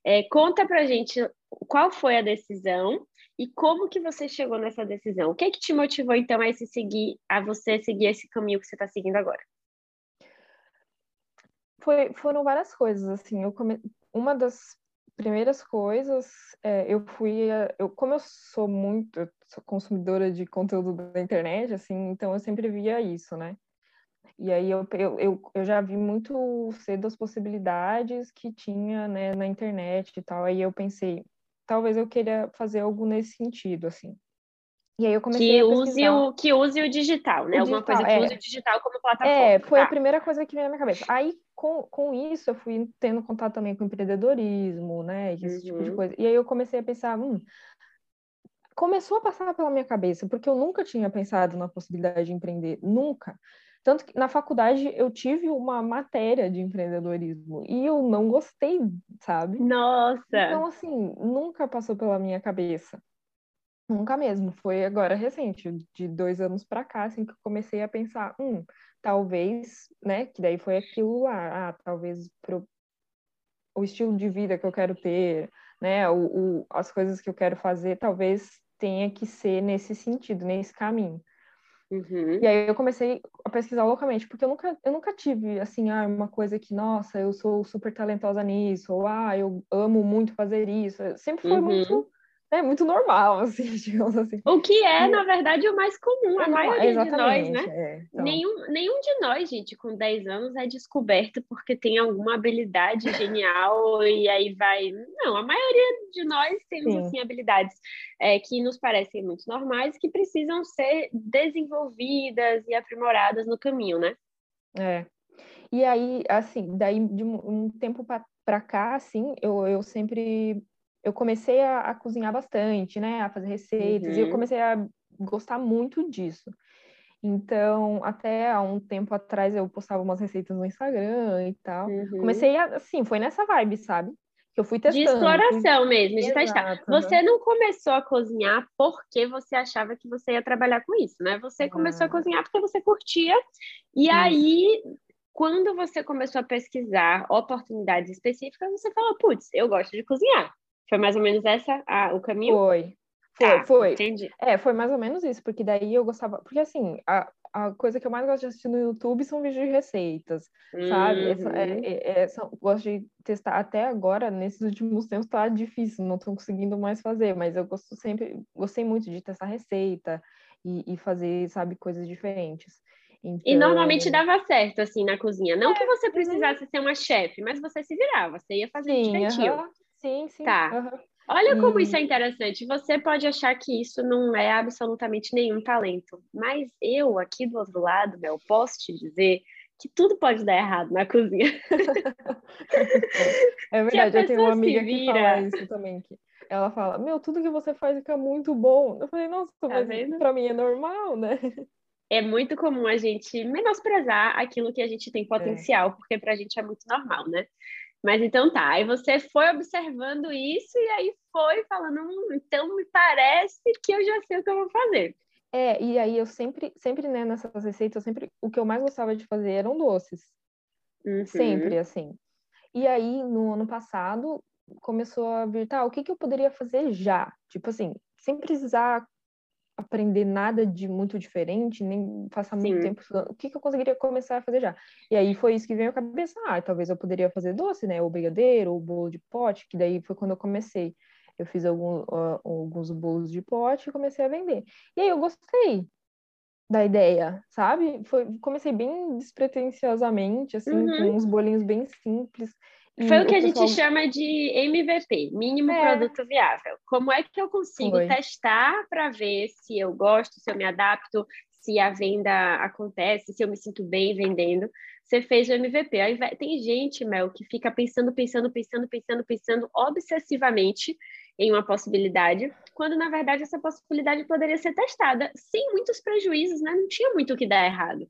É, 0.06 0.22
conta 0.30 0.68
pra 0.68 0.86
gente 0.86 1.20
qual 1.50 1.90
foi 1.90 2.18
a 2.18 2.22
decisão 2.22 3.04
e 3.38 3.48
como 3.48 3.90
que 3.90 4.00
você 4.00 4.30
chegou 4.30 4.60
nessa 4.60 4.86
decisão. 4.86 5.32
O 5.32 5.36
que, 5.36 5.46
é 5.46 5.52
que 5.52 5.60
te 5.60 5.74
motivou, 5.74 6.14
então, 6.14 6.40
a, 6.40 6.48
esse 6.48 6.68
seguir, 6.68 7.18
a 7.28 7.42
você 7.42 7.82
seguir 7.82 8.06
esse 8.06 8.30
caminho 8.30 8.60
que 8.60 8.68
você 8.68 8.76
está 8.76 8.88
seguindo 8.88 9.16
agora? 9.16 9.42
Foi, 11.82 12.14
foram 12.14 12.44
várias 12.44 12.76
coisas, 12.76 13.10
assim, 13.10 13.42
eu 13.42 13.52
come... 13.52 13.82
uma 14.14 14.36
das 14.36 14.78
primeiras 15.18 15.64
coisas, 15.64 16.32
é, 16.64 16.86
eu 16.88 17.06
fui, 17.06 17.50
eu, 17.80 17.90
como 17.90 18.14
eu 18.14 18.20
sou 18.20 18.68
muito 18.68 19.20
eu 19.20 19.30
sou 19.48 19.64
consumidora 19.64 20.32
de 20.32 20.46
conteúdo 20.46 20.94
da 21.12 21.20
internet, 21.20 21.74
assim, 21.74 22.10
então 22.10 22.34
eu 22.34 22.40
sempre 22.40 22.70
via 22.70 23.02
isso, 23.02 23.36
né? 23.36 23.58
E 24.38 24.52
aí 24.52 24.70
eu, 24.70 24.88
eu, 24.94 25.20
eu, 25.20 25.42
eu 25.56 25.66
já 25.66 25.82
vi 25.82 25.98
muito 25.98 26.72
cedo 26.74 27.08
as 27.08 27.16
possibilidades 27.16 28.32
que 28.32 28.54
tinha 28.54 29.08
né, 29.08 29.34
na 29.34 29.48
internet 29.48 30.16
e 30.16 30.22
tal. 30.22 30.44
Aí 30.44 30.62
eu 30.62 30.72
pensei, 30.72 31.26
talvez 31.66 31.98
eu 31.98 32.08
queria 32.08 32.50
fazer 32.54 32.82
algo 32.82 33.06
nesse 33.06 33.36
sentido, 33.36 33.88
assim. 33.88 34.16
E 35.00 35.06
aí 35.06 35.14
eu 35.14 35.22
comecei 35.22 35.48
que 35.48 35.60
a 35.60 35.66
use 35.66 36.10
o 36.10 36.34
Que 36.34 36.54
use 36.54 36.82
o 36.82 36.90
digital, 36.90 37.48
né? 37.48 37.58
O 37.58 37.62
Alguma 37.62 37.82
digital, 37.82 37.96
coisa 37.98 38.04
que 38.04 38.12
é. 38.12 38.26
use 38.26 38.34
o 38.34 38.40
digital 38.40 38.82
como 38.82 39.00
plataforma. 39.00 39.32
É, 39.32 39.60
foi 39.60 39.80
tá. 39.80 39.86
a 39.86 39.90
primeira 39.90 40.20
coisa 40.20 40.46
que 40.46 40.56
veio 40.56 40.66
na 40.66 40.70
minha 40.70 40.80
cabeça. 40.80 41.06
Aí, 41.08 41.34
com, 41.54 41.84
com 41.84 42.14
isso, 42.14 42.50
eu 42.50 42.56
fui 42.56 42.90
tendo 43.00 43.22
contato 43.22 43.54
também 43.54 43.76
com 43.76 43.84
empreendedorismo, 43.84 45.04
né? 45.04 45.36
Esse 45.36 45.46
uhum. 45.46 45.62
tipo 45.62 45.84
de 45.84 45.90
uhum. 45.92 45.96
coisa. 45.96 46.16
E 46.18 46.26
aí 46.26 46.34
eu 46.34 46.44
comecei 46.44 46.80
a 46.80 46.84
pensar, 46.84 47.18
hum, 47.18 47.40
começou 48.76 49.18
a 49.18 49.22
passar 49.22 49.54
pela 49.54 49.70
minha 49.70 49.86
cabeça, 49.86 50.28
porque 50.28 50.50
eu 50.50 50.56
nunca 50.56 50.84
tinha 50.84 51.10
pensado 51.10 51.58
na 51.58 51.68
possibilidade 51.68 52.26
de 52.26 52.34
empreender, 52.34 52.80
nunca. 52.82 53.40
Tanto 53.84 54.04
que 54.04 54.18
na 54.18 54.28
faculdade 54.28 54.92
eu 54.96 55.10
tive 55.10 55.50
uma 55.50 55.82
matéria 55.82 56.50
de 56.50 56.60
empreendedorismo 56.60 57.64
e 57.70 57.86
eu 57.86 58.04
não 58.04 58.30
gostei, 58.30 58.80
sabe? 59.22 59.60
Nossa! 59.60 60.26
Então, 60.34 60.66
assim, 60.66 61.14
nunca 61.18 61.68
passou 61.68 61.96
pela 61.96 62.20
minha 62.20 62.40
cabeça. 62.42 63.02
Nunca 63.90 64.18
mesmo. 64.18 64.52
Foi 64.62 64.84
agora 64.84 65.16
recente, 65.16 65.72
de 65.96 66.08
dois 66.08 66.42
anos 66.42 66.64
para 66.66 66.84
cá, 66.84 67.04
assim, 67.04 67.26
que 67.26 67.32
eu 67.32 67.38
comecei 67.44 67.82
a 67.82 67.88
pensar, 67.88 68.36
hum, 68.40 68.64
talvez, 69.02 69.88
né? 70.04 70.26
Que 70.26 70.42
daí 70.42 70.58
foi 70.58 70.78
aquilo 70.78 71.24
lá, 71.24 71.70
ah, 71.70 71.74
talvez 71.84 72.30
pro, 72.42 72.68
o 73.76 73.84
estilo 73.84 74.18
de 74.18 74.30
vida 74.30 74.58
que 74.58 74.66
eu 74.66 74.72
quero 74.72 74.94
ter, 74.94 75.50
né? 75.82 76.10
O, 76.10 76.26
o, 76.60 76.66
as 76.70 76.92
coisas 76.92 77.22
que 77.22 77.30
eu 77.30 77.34
quero 77.34 77.56
fazer, 77.56 77.98
talvez 77.98 78.60
tenha 78.78 79.10
que 79.10 79.26
ser 79.26 79.62
nesse 79.62 79.96
sentido, 79.96 80.46
nesse 80.46 80.74
caminho. 80.74 81.22
Uhum. 81.90 82.40
E 82.42 82.46
aí 82.46 82.68
eu 82.68 82.76
comecei 82.76 83.22
a 83.46 83.50
pesquisar 83.50 83.86
loucamente, 83.86 84.28
porque 84.28 84.44
eu 84.44 84.50
nunca, 84.50 84.78
eu 84.84 84.92
nunca 84.92 85.14
tive, 85.16 85.60
assim, 85.62 85.90
ah, 85.90 86.06
uma 86.06 86.28
coisa 86.28 86.60
que, 86.60 86.74
nossa, 86.74 87.20
eu 87.20 87.32
sou 87.32 87.64
super 87.64 87.94
talentosa 87.94 88.44
nisso, 88.44 88.94
ou, 88.94 89.08
ah, 89.08 89.38
eu 89.38 89.64
amo 89.72 90.04
muito 90.04 90.34
fazer 90.34 90.68
isso. 90.68 91.02
Sempre 91.16 91.48
foi 91.48 91.60
uhum. 91.60 91.66
muito 91.66 92.12
é 92.52 92.62
muito 92.62 92.86
normal, 92.86 93.40
assim, 93.42 93.76
digamos 93.76 94.18
assim. 94.18 94.42
O 94.46 94.62
que 94.62 94.84
é, 94.84 95.08
na 95.08 95.24
verdade, 95.24 95.68
o 95.68 95.76
mais 95.76 95.98
comum, 95.98 96.40
a 96.40 96.44
é, 96.44 96.48
maioria 96.48 97.04
de 97.04 97.12
nós, 97.12 97.50
né? 97.50 97.66
É, 97.68 98.02
então... 98.08 98.24
nenhum, 98.24 98.68
nenhum 98.70 99.00
de 99.02 99.20
nós, 99.20 99.50
gente, 99.50 99.76
com 99.76 99.96
10 99.96 100.28
anos 100.28 100.56
é 100.56 100.66
descoberto 100.66 101.42
porque 101.50 101.76
tem 101.76 101.98
alguma 101.98 102.36
habilidade 102.36 103.12
genial 103.14 104.04
e 104.04 104.30
aí 104.30 104.54
vai. 104.54 104.92
Não, 104.92 105.36
a 105.36 105.44
maioria 105.44 106.10
de 106.12 106.24
nós 106.24 106.56
temos, 106.70 106.94
Sim. 106.94 107.00
assim, 107.00 107.20
habilidades 107.20 107.76
é, 108.20 108.40
que 108.40 108.62
nos 108.64 108.78
parecem 108.78 109.24
muito 109.24 109.44
normais, 109.48 109.98
que 109.98 110.10
precisam 110.10 110.64
ser 110.64 111.10
desenvolvidas 111.12 112.66
e 112.68 112.74
aprimoradas 112.74 113.46
no 113.46 113.58
caminho, 113.58 114.00
né? 114.00 114.16
É. 114.78 115.06
E 115.72 115.84
aí, 115.84 116.24
assim, 116.30 116.78
daí 116.78 117.00
de 117.00 117.24
um 117.24 117.70
tempo 117.70 118.06
para 118.46 118.62
cá, 118.62 118.96
assim, 118.96 119.36
eu, 119.42 119.68
eu 119.68 119.84
sempre 119.84 120.64
eu 121.08 121.14
comecei 121.14 121.62
a, 121.62 121.80
a, 121.80 121.96
cozinhar 121.96 122.34
bastante, 122.34 123.00
né? 123.00 123.22
A 123.22 123.30
fazer 123.30 123.48
receitas, 123.48 124.10
uhum. 124.10 124.16
e 124.16 124.20
eu 124.20 124.26
uhum. 124.26 124.32
comecei 124.32 124.60
a 124.60 124.86
gostar 125.18 125.58
muito 125.58 126.10
disso. 126.10 126.52
Então, 127.24 128.04
até 128.04 128.52
há 128.52 128.62
um 128.62 128.80
tempo 128.80 129.14
atrás 129.14 129.56
eu 129.56 129.68
postava 129.70 130.04
umas 130.04 130.20
receitas 130.20 130.56
no 130.56 130.66
Instagram 130.66 131.48
e 131.50 131.54
tal. 131.64 131.88
Uhum. 131.88 132.20
Comecei 132.20 132.58
a, 132.58 132.66
assim, 132.76 133.06
foi 133.06 133.20
nessa 133.20 133.46
vibe, 133.46 133.78
sabe? 133.78 134.12
Que 134.54 134.60
eu 134.60 134.66
fui 134.66 134.80
testando. 134.80 135.06
De 135.06 135.12
exploração 135.12 135.88
mesmo, 135.88 136.20
de 136.20 136.34
testar. 136.34 136.84
Você 136.88 137.22
não 137.22 137.40
começou 137.40 137.94
a 137.94 138.02
cozinhar 138.02 138.68
porque 138.78 139.26
você 139.28 139.56
achava 139.56 139.96
que 139.96 140.10
você 140.10 140.34
ia 140.34 140.44
trabalhar 140.44 140.84
com 140.86 140.94
isso, 140.96 141.16
né? 141.22 141.40
Você 141.40 141.64
ah. 141.64 141.72
começou 141.72 142.06
a 142.06 142.10
cozinhar 142.10 142.44
porque 142.44 142.60
você 142.60 142.82
curtia. 142.82 143.36
E 143.96 144.10
aí, 144.10 144.84
quando 145.32 145.74
você 145.74 146.04
começou 146.04 146.42
a 146.42 146.44
pesquisar 146.44 147.26
oportunidades 147.30 148.12
específicas, 148.12 148.72
você 148.72 148.92
falou, 148.92 149.16
putz, 149.18 149.48
eu 149.54 149.70
gosto 149.70 149.92
de 149.92 150.04
cozinhar. 150.04 150.54
Foi 150.90 150.98
mais 150.98 151.16
ou 151.16 151.22
menos 151.22 151.44
essa 151.46 151.84
a, 151.88 152.14
o 152.14 152.22
caminho? 152.22 152.56
Foi. 152.56 152.94
Foi, 153.38 153.48
tá, 153.48 153.66
foi. 153.66 153.94
Entendi. 153.94 154.30
É, 154.42 154.58
foi 154.58 154.74
mais 154.74 154.92
ou 154.92 154.98
menos 154.98 155.24
isso, 155.24 155.44
porque 155.44 155.64
daí 155.64 155.94
eu 155.94 156.04
gostava. 156.04 156.40
Porque 156.40 156.60
assim, 156.60 157.00
a, 157.06 157.32
a 157.54 157.72
coisa 157.72 158.00
que 158.00 158.08
eu 158.08 158.12
mais 158.12 158.26
gosto 158.26 158.42
de 158.42 158.48
assistir 158.48 158.68
no 158.68 158.80
YouTube 158.80 159.24
são 159.24 159.42
vídeos 159.42 159.64
de 159.64 159.72
receitas, 159.72 160.50
uhum. 160.74 160.90
sabe? 160.90 161.30
Essa, 161.30 161.50
é, 161.50 161.80
é, 161.80 162.20
é, 162.22 162.28
são, 162.28 162.50
gosto 162.60 162.84
de 162.84 163.06
testar. 163.24 163.58
Até 163.58 163.86
agora, 163.86 164.32
nesses 164.32 164.62
últimos 164.62 165.06
tempos, 165.06 165.28
tá 165.28 165.48
difícil, 165.50 166.04
não 166.04 166.18
tô 166.18 166.32
conseguindo 166.34 166.78
mais 166.78 167.00
fazer, 167.02 167.36
mas 167.36 167.56
eu 167.56 167.66
gosto 167.66 167.96
sempre, 167.96 168.40
gostei 168.56 168.84
muito 168.84 169.10
de 169.10 169.22
testar 169.22 169.46
receita 169.46 170.22
e, 170.66 170.94
e 170.94 170.98
fazer, 170.98 171.48
sabe, 171.50 171.76
coisas 171.76 172.08
diferentes. 172.08 172.82
Então... 173.24 173.42
E 173.46 173.56
normalmente 173.56 174.10
dava 174.10 174.40
certo, 174.46 174.80
assim, 174.80 175.04
na 175.04 175.18
cozinha. 175.18 175.56
Não 175.56 175.72
é, 175.72 175.74
que 175.76 175.86
você 175.86 176.10
precisasse 176.10 176.64
uhum. 176.64 176.70
ser 176.70 176.80
uma 176.80 176.96
chefe, 176.96 177.42
mas 177.42 177.60
você 177.60 177.84
se 177.84 177.96
virava, 177.96 178.40
você 178.40 178.56
ia 178.56 178.70
fazer 178.70 178.92
Sim, 178.92 179.12
direitinho. 179.12 179.54
Uhum. 179.54 179.70
Sim, 179.98 180.28
sim. 180.30 180.44
Tá. 180.44 180.72
Uhum. 180.74 181.00
Olha 181.30 181.60
como 181.60 181.80
isso 181.80 181.96
é 181.96 182.02
interessante. 182.02 182.66
Você 182.66 182.98
pode 182.98 183.28
achar 183.28 183.54
que 183.56 183.82
isso 183.82 184.02
não 184.02 184.36
é 184.36 184.52
absolutamente 184.52 185.34
nenhum 185.34 185.62
talento, 185.62 186.24
mas 186.34 186.70
eu 186.82 187.20
aqui 187.20 187.46
do 187.46 187.58
outro 187.58 187.82
lado, 187.82 188.18
Mel, 188.18 188.40
posso 188.48 188.80
te 188.80 188.94
dizer 188.94 189.42
que 189.80 189.90
tudo 189.90 190.18
pode 190.18 190.46
dar 190.46 190.58
errado 190.58 190.92
na 190.92 191.06
cozinha. 191.06 191.52
é 193.72 193.84
verdade, 193.84 194.18
eu 194.18 194.26
tenho 194.26 194.42
uma 194.42 194.54
amiga 194.54 194.84
que 194.84 195.06
fala 195.06 195.42
isso 195.42 195.68
também. 195.68 196.02
Que 196.02 196.18
ela 196.50 196.72
fala, 196.72 196.98
meu, 196.98 197.20
tudo 197.20 197.42
que 197.42 197.50
você 197.50 197.74
faz 197.74 197.98
fica 197.98 198.18
muito 198.18 198.56
bom. 198.56 198.98
Eu 199.02 199.08
falei, 199.08 199.28
nossa, 199.28 199.52
tá 199.60 199.68
mas 199.68 199.88
vendo? 199.88 200.18
pra 200.18 200.32
mim 200.32 200.48
é 200.48 200.54
normal, 200.54 201.18
né? 201.18 201.40
É 202.10 202.22
muito 202.22 202.56
comum 202.56 202.88
a 202.88 202.96
gente 202.96 203.44
menosprezar 203.44 204.40
aquilo 204.40 204.72
que 204.72 204.82
a 204.82 204.88
gente 204.88 205.12
tem 205.12 205.24
é. 205.24 205.28
potencial, 205.28 205.90
é. 205.90 205.92
porque 205.92 206.18
pra 206.18 206.38
gente 206.38 206.58
é 206.58 206.64
muito 206.64 206.86
normal, 206.88 207.28
né? 207.28 207.46
Mas 208.04 208.22
então 208.22 208.52
tá, 208.52 208.70
aí 208.70 208.86
você 208.86 209.20
foi 209.20 209.50
observando 209.50 210.32
isso 210.32 210.78
e 210.78 210.90
aí 210.90 211.16
foi 211.32 211.64
falando, 211.66 212.02
hum, 212.02 212.34
então 212.34 212.76
me 212.76 212.86
parece 212.86 213.60
que 213.84 213.92
eu 213.92 214.04
já 214.04 214.22
sei 214.28 214.40
o 214.40 214.44
que 214.44 214.50
eu 214.50 214.56
vou 214.56 214.70
fazer. 214.70 215.16
É, 215.52 215.82
e 215.82 215.98
aí 215.98 216.18
eu 216.18 216.26
sempre, 216.26 216.74
sempre, 216.78 217.08
né, 217.08 217.26
nessas 217.26 217.64
receitas, 217.64 217.96
eu 217.96 218.02
sempre, 218.02 218.32
o 218.42 218.50
que 218.50 218.60
eu 218.60 218.66
mais 218.66 218.82
gostava 218.82 219.16
de 219.16 219.26
fazer 219.26 219.52
eram 219.52 219.78
doces. 219.78 220.22
Uhum. 221.06 221.26
Sempre, 221.26 221.78
assim. 221.78 222.18
E 222.74 222.86
aí, 222.86 223.24
no 223.24 223.54
ano 223.54 223.66
passado, 223.66 224.44
começou 224.82 225.28
a 225.28 225.46
vir, 225.46 225.68
tá, 225.68 225.84
o 225.86 225.90
que 225.90 226.04
que 226.04 226.12
eu 226.12 226.18
poderia 226.18 226.52
fazer 226.52 226.92
já? 226.92 227.32
Tipo 227.50 227.70
assim, 227.70 227.94
sem 228.20 228.38
precisar 228.38 229.08
aprender 229.78 230.26
nada 230.26 230.66
de 230.66 230.88
muito 230.88 231.20
diferente, 231.20 231.84
nem 231.84 232.28
passar 232.30 232.56
muito 232.56 232.82
tempo 232.82 233.00
estudando. 233.00 233.30
O 233.30 233.36
que, 233.36 233.50
que 233.50 233.56
eu 233.56 233.62
conseguiria 233.62 233.96
começar 233.96 234.38
a 234.38 234.42
fazer 234.42 234.60
já? 234.60 234.76
E 235.12 235.16
aí 235.16 235.36
foi 235.36 235.54
isso 235.54 235.68
que 235.68 235.76
veio 235.76 235.92
à 235.92 235.94
cabeça. 235.94 236.34
Ah, 236.48 236.60
talvez 236.62 236.90
eu 236.90 236.98
poderia 236.98 237.30
fazer 237.30 237.54
doce, 237.54 237.86
né? 237.86 238.02
Ou 238.02 238.10
brigadeiro, 238.10 238.74
ou 238.74 238.80
bolo 238.80 239.10
de 239.10 239.20
pote, 239.30 239.68
que 239.70 239.78
daí 239.78 240.02
foi 240.02 240.16
quando 240.16 240.32
eu 240.32 240.38
comecei. 240.38 240.96
Eu 241.38 241.46
fiz 241.46 241.64
algum, 241.64 242.00
uh, 242.02 242.42
alguns 242.44 242.90
bolos 242.90 243.32
de 243.32 243.42
pote 243.42 243.90
e 243.90 243.94
comecei 243.94 244.26
a 244.26 244.28
vender. 244.28 244.64
E 244.96 245.02
aí 245.02 245.10
eu 245.10 245.20
gostei 245.20 245.88
da 246.70 246.84
ideia, 246.84 247.42
sabe? 247.50 248.02
Foi, 248.06 248.26
comecei 248.42 248.74
bem 248.74 249.18
despretensiosamente, 249.18 250.58
assim, 250.58 250.72
uhum. 250.72 250.98
com 250.98 251.16
uns 251.16 251.24
bolinhos 251.24 251.64
bem 251.64 251.86
simples. 251.86 252.54
Foi 253.06 253.22
o 253.22 253.28
que 253.28 253.36
a 253.36 253.40
gente 253.40 253.68
chama 253.70 254.08
de 254.08 254.52
MVP, 254.56 255.30
mínimo 255.32 255.72
é. 255.72 255.96
produto 255.96 256.28
viável. 256.28 256.78
Como 256.88 257.12
é 257.12 257.22
que 257.22 257.40
eu 257.40 257.48
consigo 257.48 257.92
Foi. 257.92 258.08
testar 258.08 258.88
para 258.90 259.10
ver 259.10 259.50
se 259.50 259.78
eu 259.78 259.94
gosto, 259.94 260.40
se 260.40 260.50
eu 260.50 260.56
me 260.56 260.64
adapto, 260.64 261.26
se 261.62 261.78
a 261.78 261.92
venda 261.92 262.56
acontece, 262.56 263.34
se 263.34 263.44
eu 263.44 263.48
me 263.48 263.56
sinto 263.56 263.84
bem 263.84 264.16
vendendo? 264.16 264.68
Você 265.04 265.22
fez 265.22 265.48
o 265.48 265.54
MVP. 265.54 266.00
Aí 266.00 266.18
tem 266.38 266.58
gente, 266.58 267.06
Mel, 267.06 267.30
que 267.30 267.46
fica 267.46 267.70
pensando, 267.70 268.12
pensando, 268.12 268.52
pensando, 268.52 268.88
pensando, 268.88 269.24
pensando 269.24 269.70
obsessivamente 269.76 270.98
em 271.38 271.52
uma 271.52 271.64
possibilidade, 271.64 272.52
quando 272.74 272.98
na 272.98 273.10
verdade 273.10 273.44
essa 273.44 273.60
possibilidade 273.60 274.26
poderia 274.26 274.58
ser 274.58 274.74
testada 274.74 275.32
sem 275.36 275.72
muitos 275.72 276.02
prejuízos, 276.02 276.62
né? 276.62 276.72
Não 276.72 276.88
tinha 276.88 277.14
muito 277.14 277.36
o 277.36 277.38
que 277.38 277.48
dar 277.48 277.64
errado. 277.64 278.10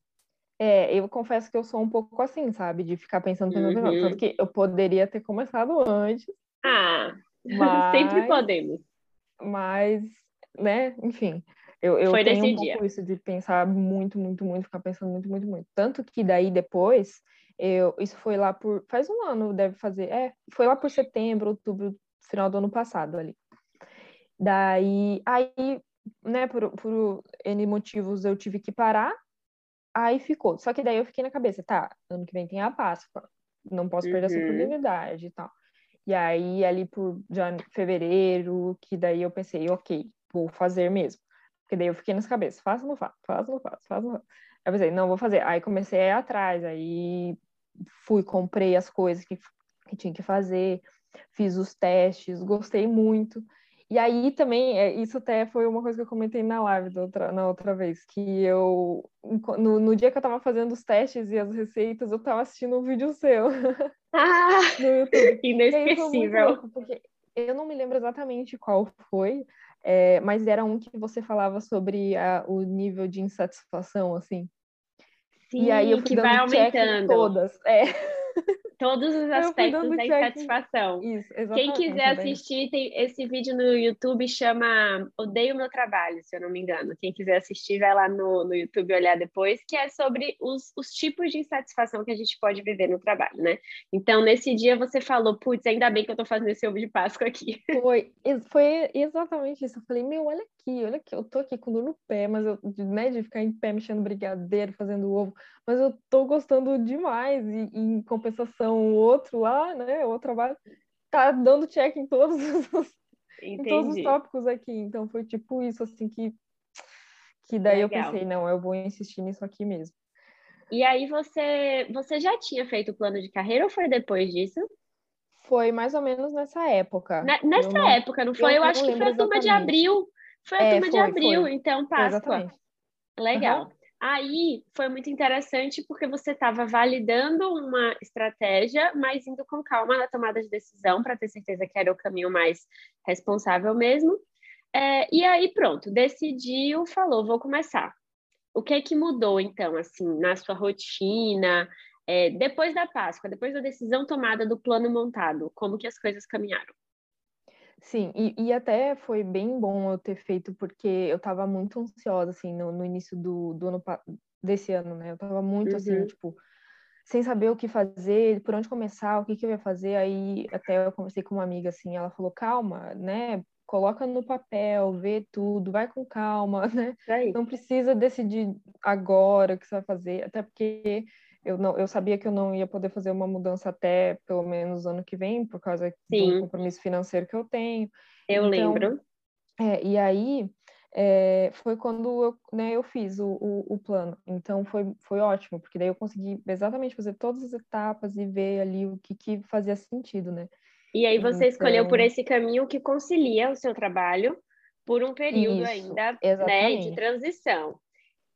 É, 0.59 0.93
eu 0.93 1.07
confesso 1.07 1.51
que 1.51 1.57
eu 1.57 1.63
sou 1.63 1.81
um 1.81 1.89
pouco 1.89 2.21
assim, 2.21 2.51
sabe? 2.51 2.83
De 2.83 2.97
ficar 2.97 3.21
pensando, 3.21 3.53
pensando, 3.53 3.89
uhum. 3.89 4.01
Tanto 4.01 4.17
que 4.17 4.35
eu 4.37 4.47
poderia 4.47 5.05
ter 5.05 5.21
começado 5.21 5.79
antes. 5.87 6.25
Ah, 6.63 7.15
mas... 7.45 7.91
sempre 7.91 8.27
podemos. 8.27 8.81
Mas 9.39 10.03
né? 10.57 10.95
Enfim, 11.03 11.43
eu, 11.81 11.97
eu 11.99 12.11
Foi 12.11 12.23
tenho 12.23 12.43
um 12.43 12.55
pouco 12.55 12.79
dia. 12.79 12.85
isso 12.85 13.03
de 13.03 13.15
pensar 13.15 13.67
muito, 13.67 14.17
muito, 14.17 14.43
muito, 14.43 14.63
ficar 14.63 14.79
pensando 14.79 15.11
muito, 15.11 15.29
muito, 15.29 15.47
muito. 15.47 15.67
Tanto 15.75 16.03
que 16.03 16.23
daí 16.23 16.49
depois, 16.49 17.21
eu, 17.57 17.95
isso 17.99 18.17
foi 18.17 18.35
lá 18.35 18.51
por, 18.51 18.83
faz 18.89 19.09
um 19.09 19.23
ano, 19.23 19.53
deve 19.53 19.75
fazer, 19.75 20.09
é, 20.09 20.33
foi 20.51 20.65
lá 20.65 20.75
por 20.75 20.89
setembro, 20.89 21.49
outubro, 21.49 21.95
final 22.29 22.49
do 22.49 22.57
ano 22.57 22.69
passado 22.69 23.17
ali. 23.17 23.35
Daí, 24.39 25.21
aí, 25.25 25.81
né, 26.23 26.47
por, 26.47 26.71
por 26.71 27.23
N 27.45 27.65
motivos 27.65 28.25
eu 28.25 28.35
tive 28.35 28.59
que 28.59 28.71
parar, 28.71 29.13
aí 30.05 30.19
ficou. 30.19 30.57
Só 30.57 30.73
que 30.73 30.83
daí 30.83 30.97
eu 30.97 31.05
fiquei 31.05 31.23
na 31.23 31.31
cabeça, 31.31 31.63
tá, 31.63 31.95
ano 32.09 32.25
que 32.25 32.33
vem 32.33 32.47
tem 32.47 32.61
a 32.61 32.71
Páscoa, 32.71 33.29
não 33.69 33.89
posso 33.89 34.09
perder 34.09 34.27
essa 34.27 34.39
Uhum. 34.39 34.39
oportunidade 34.39 35.25
e 35.27 35.31
tal. 35.31 35.51
E 36.05 36.13
aí, 36.13 36.63
ali 36.63 36.85
por 36.85 37.21
fevereiro, 37.73 38.77
que 38.81 38.95
daí 38.97 39.21
eu 39.21 39.31
pensei, 39.31 39.69
ok, 39.69 40.09
vou 40.33 40.47
fazer 40.49 40.89
mesmo. 40.89 41.21
Porque 41.63 41.75
daí 41.75 41.87
eu 41.87 41.95
fiquei 41.95 42.13
nessa 42.13 42.29
cabeça, 42.29 42.61
faço 42.63 42.83
ou 42.83 42.89
não 42.89 42.95
faço, 42.95 43.15
faço 43.25 43.51
ou 43.51 43.55
não 43.57 43.61
faço, 43.61 43.87
faço 43.87 44.07
ou 44.07 44.13
não 44.13 44.19
faço. 44.19 44.29
Aí 44.65 44.69
eu 44.69 44.73
pensei, 44.73 44.91
não, 44.91 45.07
vou 45.07 45.17
fazer. 45.17 45.43
Aí 45.43 45.59
comecei 45.59 45.99
a 45.99 46.05
ir 46.07 46.11
atrás, 46.11 46.63
aí 46.63 47.37
fui, 48.05 48.23
comprei 48.23 48.75
as 48.75 48.89
coisas 48.89 49.25
que, 49.25 49.37
que 49.89 49.95
tinha 49.97 50.13
que 50.13 50.23
fazer, 50.23 50.81
fiz 51.33 51.57
os 51.57 51.75
testes, 51.75 52.41
gostei 52.41 52.87
muito. 52.87 53.43
E 53.89 53.97
aí 53.97 54.31
também, 54.31 54.77
é, 54.77 54.93
isso 54.93 55.17
até 55.17 55.45
foi 55.45 55.65
uma 55.65 55.81
coisa 55.81 55.97
que 55.97 56.01
eu 56.01 56.09
comentei 56.09 56.43
na 56.43 56.61
live 56.61 56.99
outra, 56.99 57.31
na 57.31 57.47
outra 57.47 57.73
vez, 57.73 58.03
que 58.03 58.43
eu, 58.43 59.09
no, 59.57 59.79
no 59.79 59.95
dia 59.95 60.11
que 60.11 60.17
eu 60.17 60.21
tava 60.21 60.41
fazendo 60.41 60.73
os 60.73 60.83
testes 60.83 61.31
e 61.31 61.39
as 61.39 61.55
receitas, 61.55 62.11
eu 62.11 62.19
tava 62.19 62.41
assistindo 62.41 62.77
um 62.77 62.83
vídeo 62.83 63.13
seu 63.13 63.47
Ah, 64.13 64.59
no 64.79 64.87
YouTube. 64.87 65.39
Inesquecível. 65.43 66.47
louco, 66.47 66.69
porque 66.69 67.01
eu 67.35 67.53
não 67.53 67.65
me 67.65 67.75
lembro 67.75 67.97
exatamente 67.97 68.57
qual 68.57 68.89
foi, 69.09 69.45
é, 69.83 70.19
mas 70.19 70.47
era 70.47 70.65
um 70.65 70.79
que 70.79 70.89
você 70.97 71.21
falava 71.21 71.61
sobre 71.61 72.15
a, 72.15 72.43
o 72.47 72.61
nível 72.63 73.07
de 73.07 73.21
insatisfação, 73.21 74.15
assim. 74.15 74.49
Sim, 75.49 75.65
e 75.65 75.71
aí 75.71 75.91
eu 75.91 75.99
fui 75.99 76.07
que 76.07 76.15
dando 76.15 76.25
vai 76.25 76.37
aumentando. 76.37 77.07
todas. 77.07 77.57
É, 77.65 77.83
Todos 78.77 79.09
os 79.15 79.29
aspectos 79.31 79.89
da 79.97 80.05
insatisfação. 80.19 81.03
Isso, 81.03 81.33
Quem 81.55 81.71
quiser 81.73 82.15
assistir, 82.19 82.69
tem 82.69 82.91
esse 82.95 83.25
vídeo 83.25 83.55
no 83.55 83.75
YouTube 83.75 84.27
chama 84.27 85.09
Odeio 85.17 85.55
Meu 85.55 85.69
Trabalho, 85.69 86.19
se 86.23 86.35
eu 86.35 86.41
não 86.41 86.49
me 86.49 86.59
engano. 86.59 86.95
Quem 87.01 87.11
quiser 87.11 87.37
assistir, 87.37 87.79
vai 87.79 87.93
lá 87.93 88.07
no, 88.07 88.43
no 88.43 88.53
YouTube 88.53 88.93
olhar 88.93 89.17
depois, 89.17 89.59
que 89.67 89.75
é 89.75 89.89
sobre 89.89 90.35
os, 90.39 90.71
os 90.77 90.89
tipos 90.91 91.31
de 91.31 91.39
insatisfação 91.39 92.03
que 92.05 92.11
a 92.11 92.15
gente 92.15 92.37
pode 92.39 92.61
viver 92.61 92.87
no 92.87 92.99
trabalho, 92.99 93.37
né? 93.37 93.57
Então, 93.91 94.21
nesse 94.23 94.53
dia 94.53 94.75
você 94.77 95.01
falou, 95.01 95.37
putz, 95.39 95.65
ainda 95.65 95.89
bem 95.89 96.05
que 96.05 96.11
eu 96.11 96.15
tô 96.15 96.25
fazendo 96.25 96.49
esse 96.49 96.67
ovo 96.67 96.77
de 96.79 96.87
Páscoa 96.87 97.27
aqui. 97.27 97.61
Foi, 97.81 98.11
foi 98.51 98.89
exatamente 98.93 99.63
isso. 99.63 99.79
Eu 99.79 99.83
falei, 99.87 100.03
meu, 100.03 100.25
olha 100.25 100.41
aqui, 100.43 100.83
olha 100.83 100.97
aqui, 100.97 101.15
eu 101.15 101.23
tô 101.23 101.39
aqui 101.39 101.57
com 101.57 101.71
dor 101.71 101.83
no 101.83 101.97
pé, 102.07 102.27
mas 102.27 102.45
eu, 102.45 102.59
de- 102.63 102.83
né, 102.83 103.09
de 103.09 103.23
ficar 103.23 103.41
em 103.41 103.51
pé 103.51 103.71
mexendo 103.71 104.01
brigadeiro, 104.01 104.73
fazendo 104.73 105.11
ovo, 105.11 105.33
mas 105.65 105.79
eu 105.79 105.93
tô 106.09 106.25
gostando 106.25 106.77
demais. 106.83 107.45
E, 107.47 107.69
e 107.73 107.79
em 107.79 108.01
compensação, 108.01 108.66
o 108.75 108.93
outro 108.95 109.39
lá, 109.39 109.73
né, 109.75 110.05
o 110.05 110.09
outro 110.09 110.21
trabalho, 110.27 110.57
tá 111.09 111.31
dando 111.31 111.67
check 111.67 111.95
em 111.95 112.07
todos 112.07 112.35
os, 112.37 112.67
em 113.41 113.57
todos 113.63 113.95
os 113.95 114.03
tópicos 114.03 114.47
aqui. 114.47 114.71
Então 114.71 115.07
foi 115.07 115.23
tipo 115.23 115.61
isso, 115.61 115.83
assim, 115.83 116.09
que, 116.09 116.33
que 117.47 117.59
daí 117.59 117.81
eu 117.81 117.89
Legal. 117.89 118.11
pensei, 118.11 118.25
não, 118.25 118.47
eu 118.47 118.59
vou 118.59 118.75
insistir 118.75 119.21
nisso 119.21 119.43
aqui 119.45 119.63
mesmo. 119.65 119.95
E 120.71 120.83
aí 120.83 121.07
você, 121.07 121.87
você 121.93 122.19
já 122.19 122.37
tinha 122.39 122.65
feito 122.67 122.91
o 122.91 122.95
plano 122.95 123.21
de 123.21 123.29
carreira 123.31 123.63
ou 123.63 123.69
foi 123.69 123.87
depois 123.87 124.29
disso? 124.29 124.59
Foi 125.45 125.71
mais 125.71 125.93
ou 125.93 126.01
menos 126.01 126.33
nessa 126.33 126.67
época. 126.69 127.23
Na- 127.23 127.39
Eu 127.41 127.47
nessa 127.47 127.77
não- 127.79 127.89
época, 127.89 128.25
não 128.25 128.35
foi? 128.35 128.51
eu 128.51 128.55
Eu, 128.57 128.61
não 128.63 128.69
acho 128.69 128.83
que 128.83 128.97
foi 128.97 129.07
a 129.07 129.15
turma 129.15 129.39
de 129.39 129.47
exatamente. 129.47 129.63
abril. 129.63 130.07
Foi 130.45 130.57
a 130.57 130.61
É, 130.61 130.69
turma 130.71 130.89
de 130.89 130.97
foi, 130.97 131.09
abril, 131.09 131.41
foi. 131.43 131.53
então 131.53 131.87
Páscoa. 131.87 132.09
exatamente. 132.09 132.59
Legal. 133.17 133.71
Aí 133.99 134.63
foi 134.75 134.89
muito 134.89 135.09
interessante 135.09 135.83
porque 135.87 136.07
você 136.07 136.31
estava 136.31 136.67
validando 136.67 137.51
uma 137.51 137.95
estratégia, 137.99 138.93
mas 138.93 139.25
indo 139.25 139.43
com 139.45 139.63
calma 139.63 139.97
na 139.97 140.07
tomada 140.07 140.39
de 140.41 140.49
decisão 140.49 141.01
para 141.01 141.17
ter 141.17 141.27
certeza 141.29 141.65
que 141.65 141.79
era 141.79 141.91
o 141.91 141.97
caminho 141.97 142.29
mais 142.29 142.67
responsável 143.05 143.73
mesmo. 143.73 144.19
É, 144.73 145.07
e 145.11 145.23
aí 145.25 145.51
pronto, 145.51 145.89
decidiu, 145.91 146.85
falou, 146.85 147.25
vou 147.25 147.39
começar. 147.39 147.91
O 148.53 148.61
que 148.61 148.73
é 148.75 148.81
que 148.81 148.95
mudou 148.95 149.39
então, 149.39 149.75
assim, 149.75 150.07
na 150.19 150.35
sua 150.35 150.53
rotina, 150.53 151.67
é, 152.05 152.29
depois 152.29 152.75
da 152.75 152.87
Páscoa, 152.87 153.29
depois 153.29 153.53
da 153.53 153.61
decisão 153.61 154.05
tomada 154.05 154.45
do 154.45 154.59
plano 154.59 154.89
montado, 154.89 155.51
como 155.55 155.77
que 155.77 155.87
as 155.87 155.97
coisas 155.97 156.25
caminharam? 156.25 156.73
Sim, 157.81 158.11
e, 158.15 158.33
e 158.47 158.51
até 158.53 158.95
foi 158.95 159.23
bem 159.23 159.59
bom 159.59 159.91
eu 159.91 159.97
ter 159.99 160.15
feito, 160.15 160.53
porque 160.55 160.87
eu 160.87 161.19
tava 161.19 161.45
muito 161.45 161.79
ansiosa, 161.79 162.31
assim, 162.31 162.53
no, 162.53 162.71
no 162.71 162.83
início 162.83 163.15
do, 163.15 163.53
do 163.53 163.67
ano, 163.67 163.83
desse 164.43 164.71
ano, 164.73 164.95
né? 164.95 165.11
Eu 165.11 165.17
tava 165.17 165.41
muito, 165.43 165.77
assim, 165.77 166.03
Uhum. 166.03 166.05
tipo, 166.05 166.35
sem 167.05 167.23
saber 167.23 167.49
o 167.51 167.57
que 167.57 167.67
fazer, 167.67 168.41
por 168.43 168.55
onde 168.55 168.69
começar, 168.69 169.19
o 169.19 169.25
que 169.25 169.35
que 169.37 169.45
eu 169.45 169.51
ia 169.51 169.59
fazer. 169.59 169.95
Aí 169.97 170.47
até 170.53 170.85
eu 170.87 170.91
conversei 170.93 171.23
com 171.23 171.35
uma 171.35 171.43
amiga, 171.45 171.69
assim, 171.69 171.95
ela 171.97 172.11
falou, 172.11 172.31
calma, 172.31 172.93
né? 172.95 173.43
Coloca 173.67 174.07
no 174.07 174.25
papel, 174.25 174.93
vê 174.93 175.27
tudo, 175.31 175.71
vai 175.71 175.87
com 175.87 176.05
calma, 176.05 176.67
né? 176.69 176.95
Não 177.33 177.45
precisa 177.45 177.95
decidir 177.95 178.47
agora 178.83 179.55
o 179.55 179.59
que 179.59 179.67
você 179.67 179.75
vai 179.75 179.83
fazer, 179.85 180.25
até 180.25 180.43
porque 180.43 181.05
eu, 181.47 181.57
não, 181.57 181.77
eu 181.77 181.87
sabia 181.87 182.17
que 182.17 182.27
eu 182.27 182.31
não 182.31 182.53
ia 182.53 182.67
poder 182.67 182.89
fazer 182.89 183.11
uma 183.11 183.27
mudança 183.27 183.69
até 183.69 184.17
pelo 184.25 184.43
menos 184.43 184.85
ano 184.85 185.03
que 185.03 185.15
vem, 185.15 185.45
por 185.45 185.59
causa 185.59 185.93
Sim. 186.13 186.37
um 186.37 186.41
compromisso 186.41 186.81
financeiro 186.81 187.25
que 187.27 187.35
eu 187.35 187.43
tenho. 187.45 187.89
Eu 188.27 188.45
Então, 188.47 188.49
lembro. 188.49 189.01
É, 189.59 189.83
e 189.83 189.97
aí 189.97 190.49
é, 190.93 191.49
foi 191.53 191.75
quando 191.77 192.23
eu, 192.23 192.37
né, 192.51 192.71
eu 192.71 192.83
fiz 192.83 193.19
o, 193.19 193.27
o, 193.27 193.75
o 193.75 193.79
plano. 193.79 194.17
Então 194.25 194.65
foi, 194.65 194.85
foi 195.01 195.19
ótimo, 195.19 195.59
porque 195.59 195.79
daí 195.79 195.87
eu 195.87 195.95
consegui 195.95 196.41
exatamente 196.47 196.95
fazer 196.95 197.13
todas 197.13 197.43
as 197.43 197.53
etapas 197.53 198.15
e 198.17 198.25
ver 198.25 198.61
ali 198.61 198.85
o 198.85 198.97
que, 199.01 199.15
que 199.15 199.41
fazia 199.49 199.75
sentido, 199.75 200.31
né? 200.31 200.47
E 200.93 201.05
aí 201.05 201.19
você 201.19 201.47
escolheu 201.47 201.87
por 201.87 201.99
Então- 201.99 202.07
esse 202.07 202.23
caminho 202.23 202.67
que 202.67 202.79
concilia 202.79 203.49
o 203.51 203.55
seu 203.55 203.73
trabalho 203.73 204.37
por 204.85 205.03
um 205.03 205.13
período 205.13 205.61
Isso, 205.63 205.71
ainda, 205.71 206.17
né, 206.45 206.77
de 206.77 206.95
transição. 206.95 207.77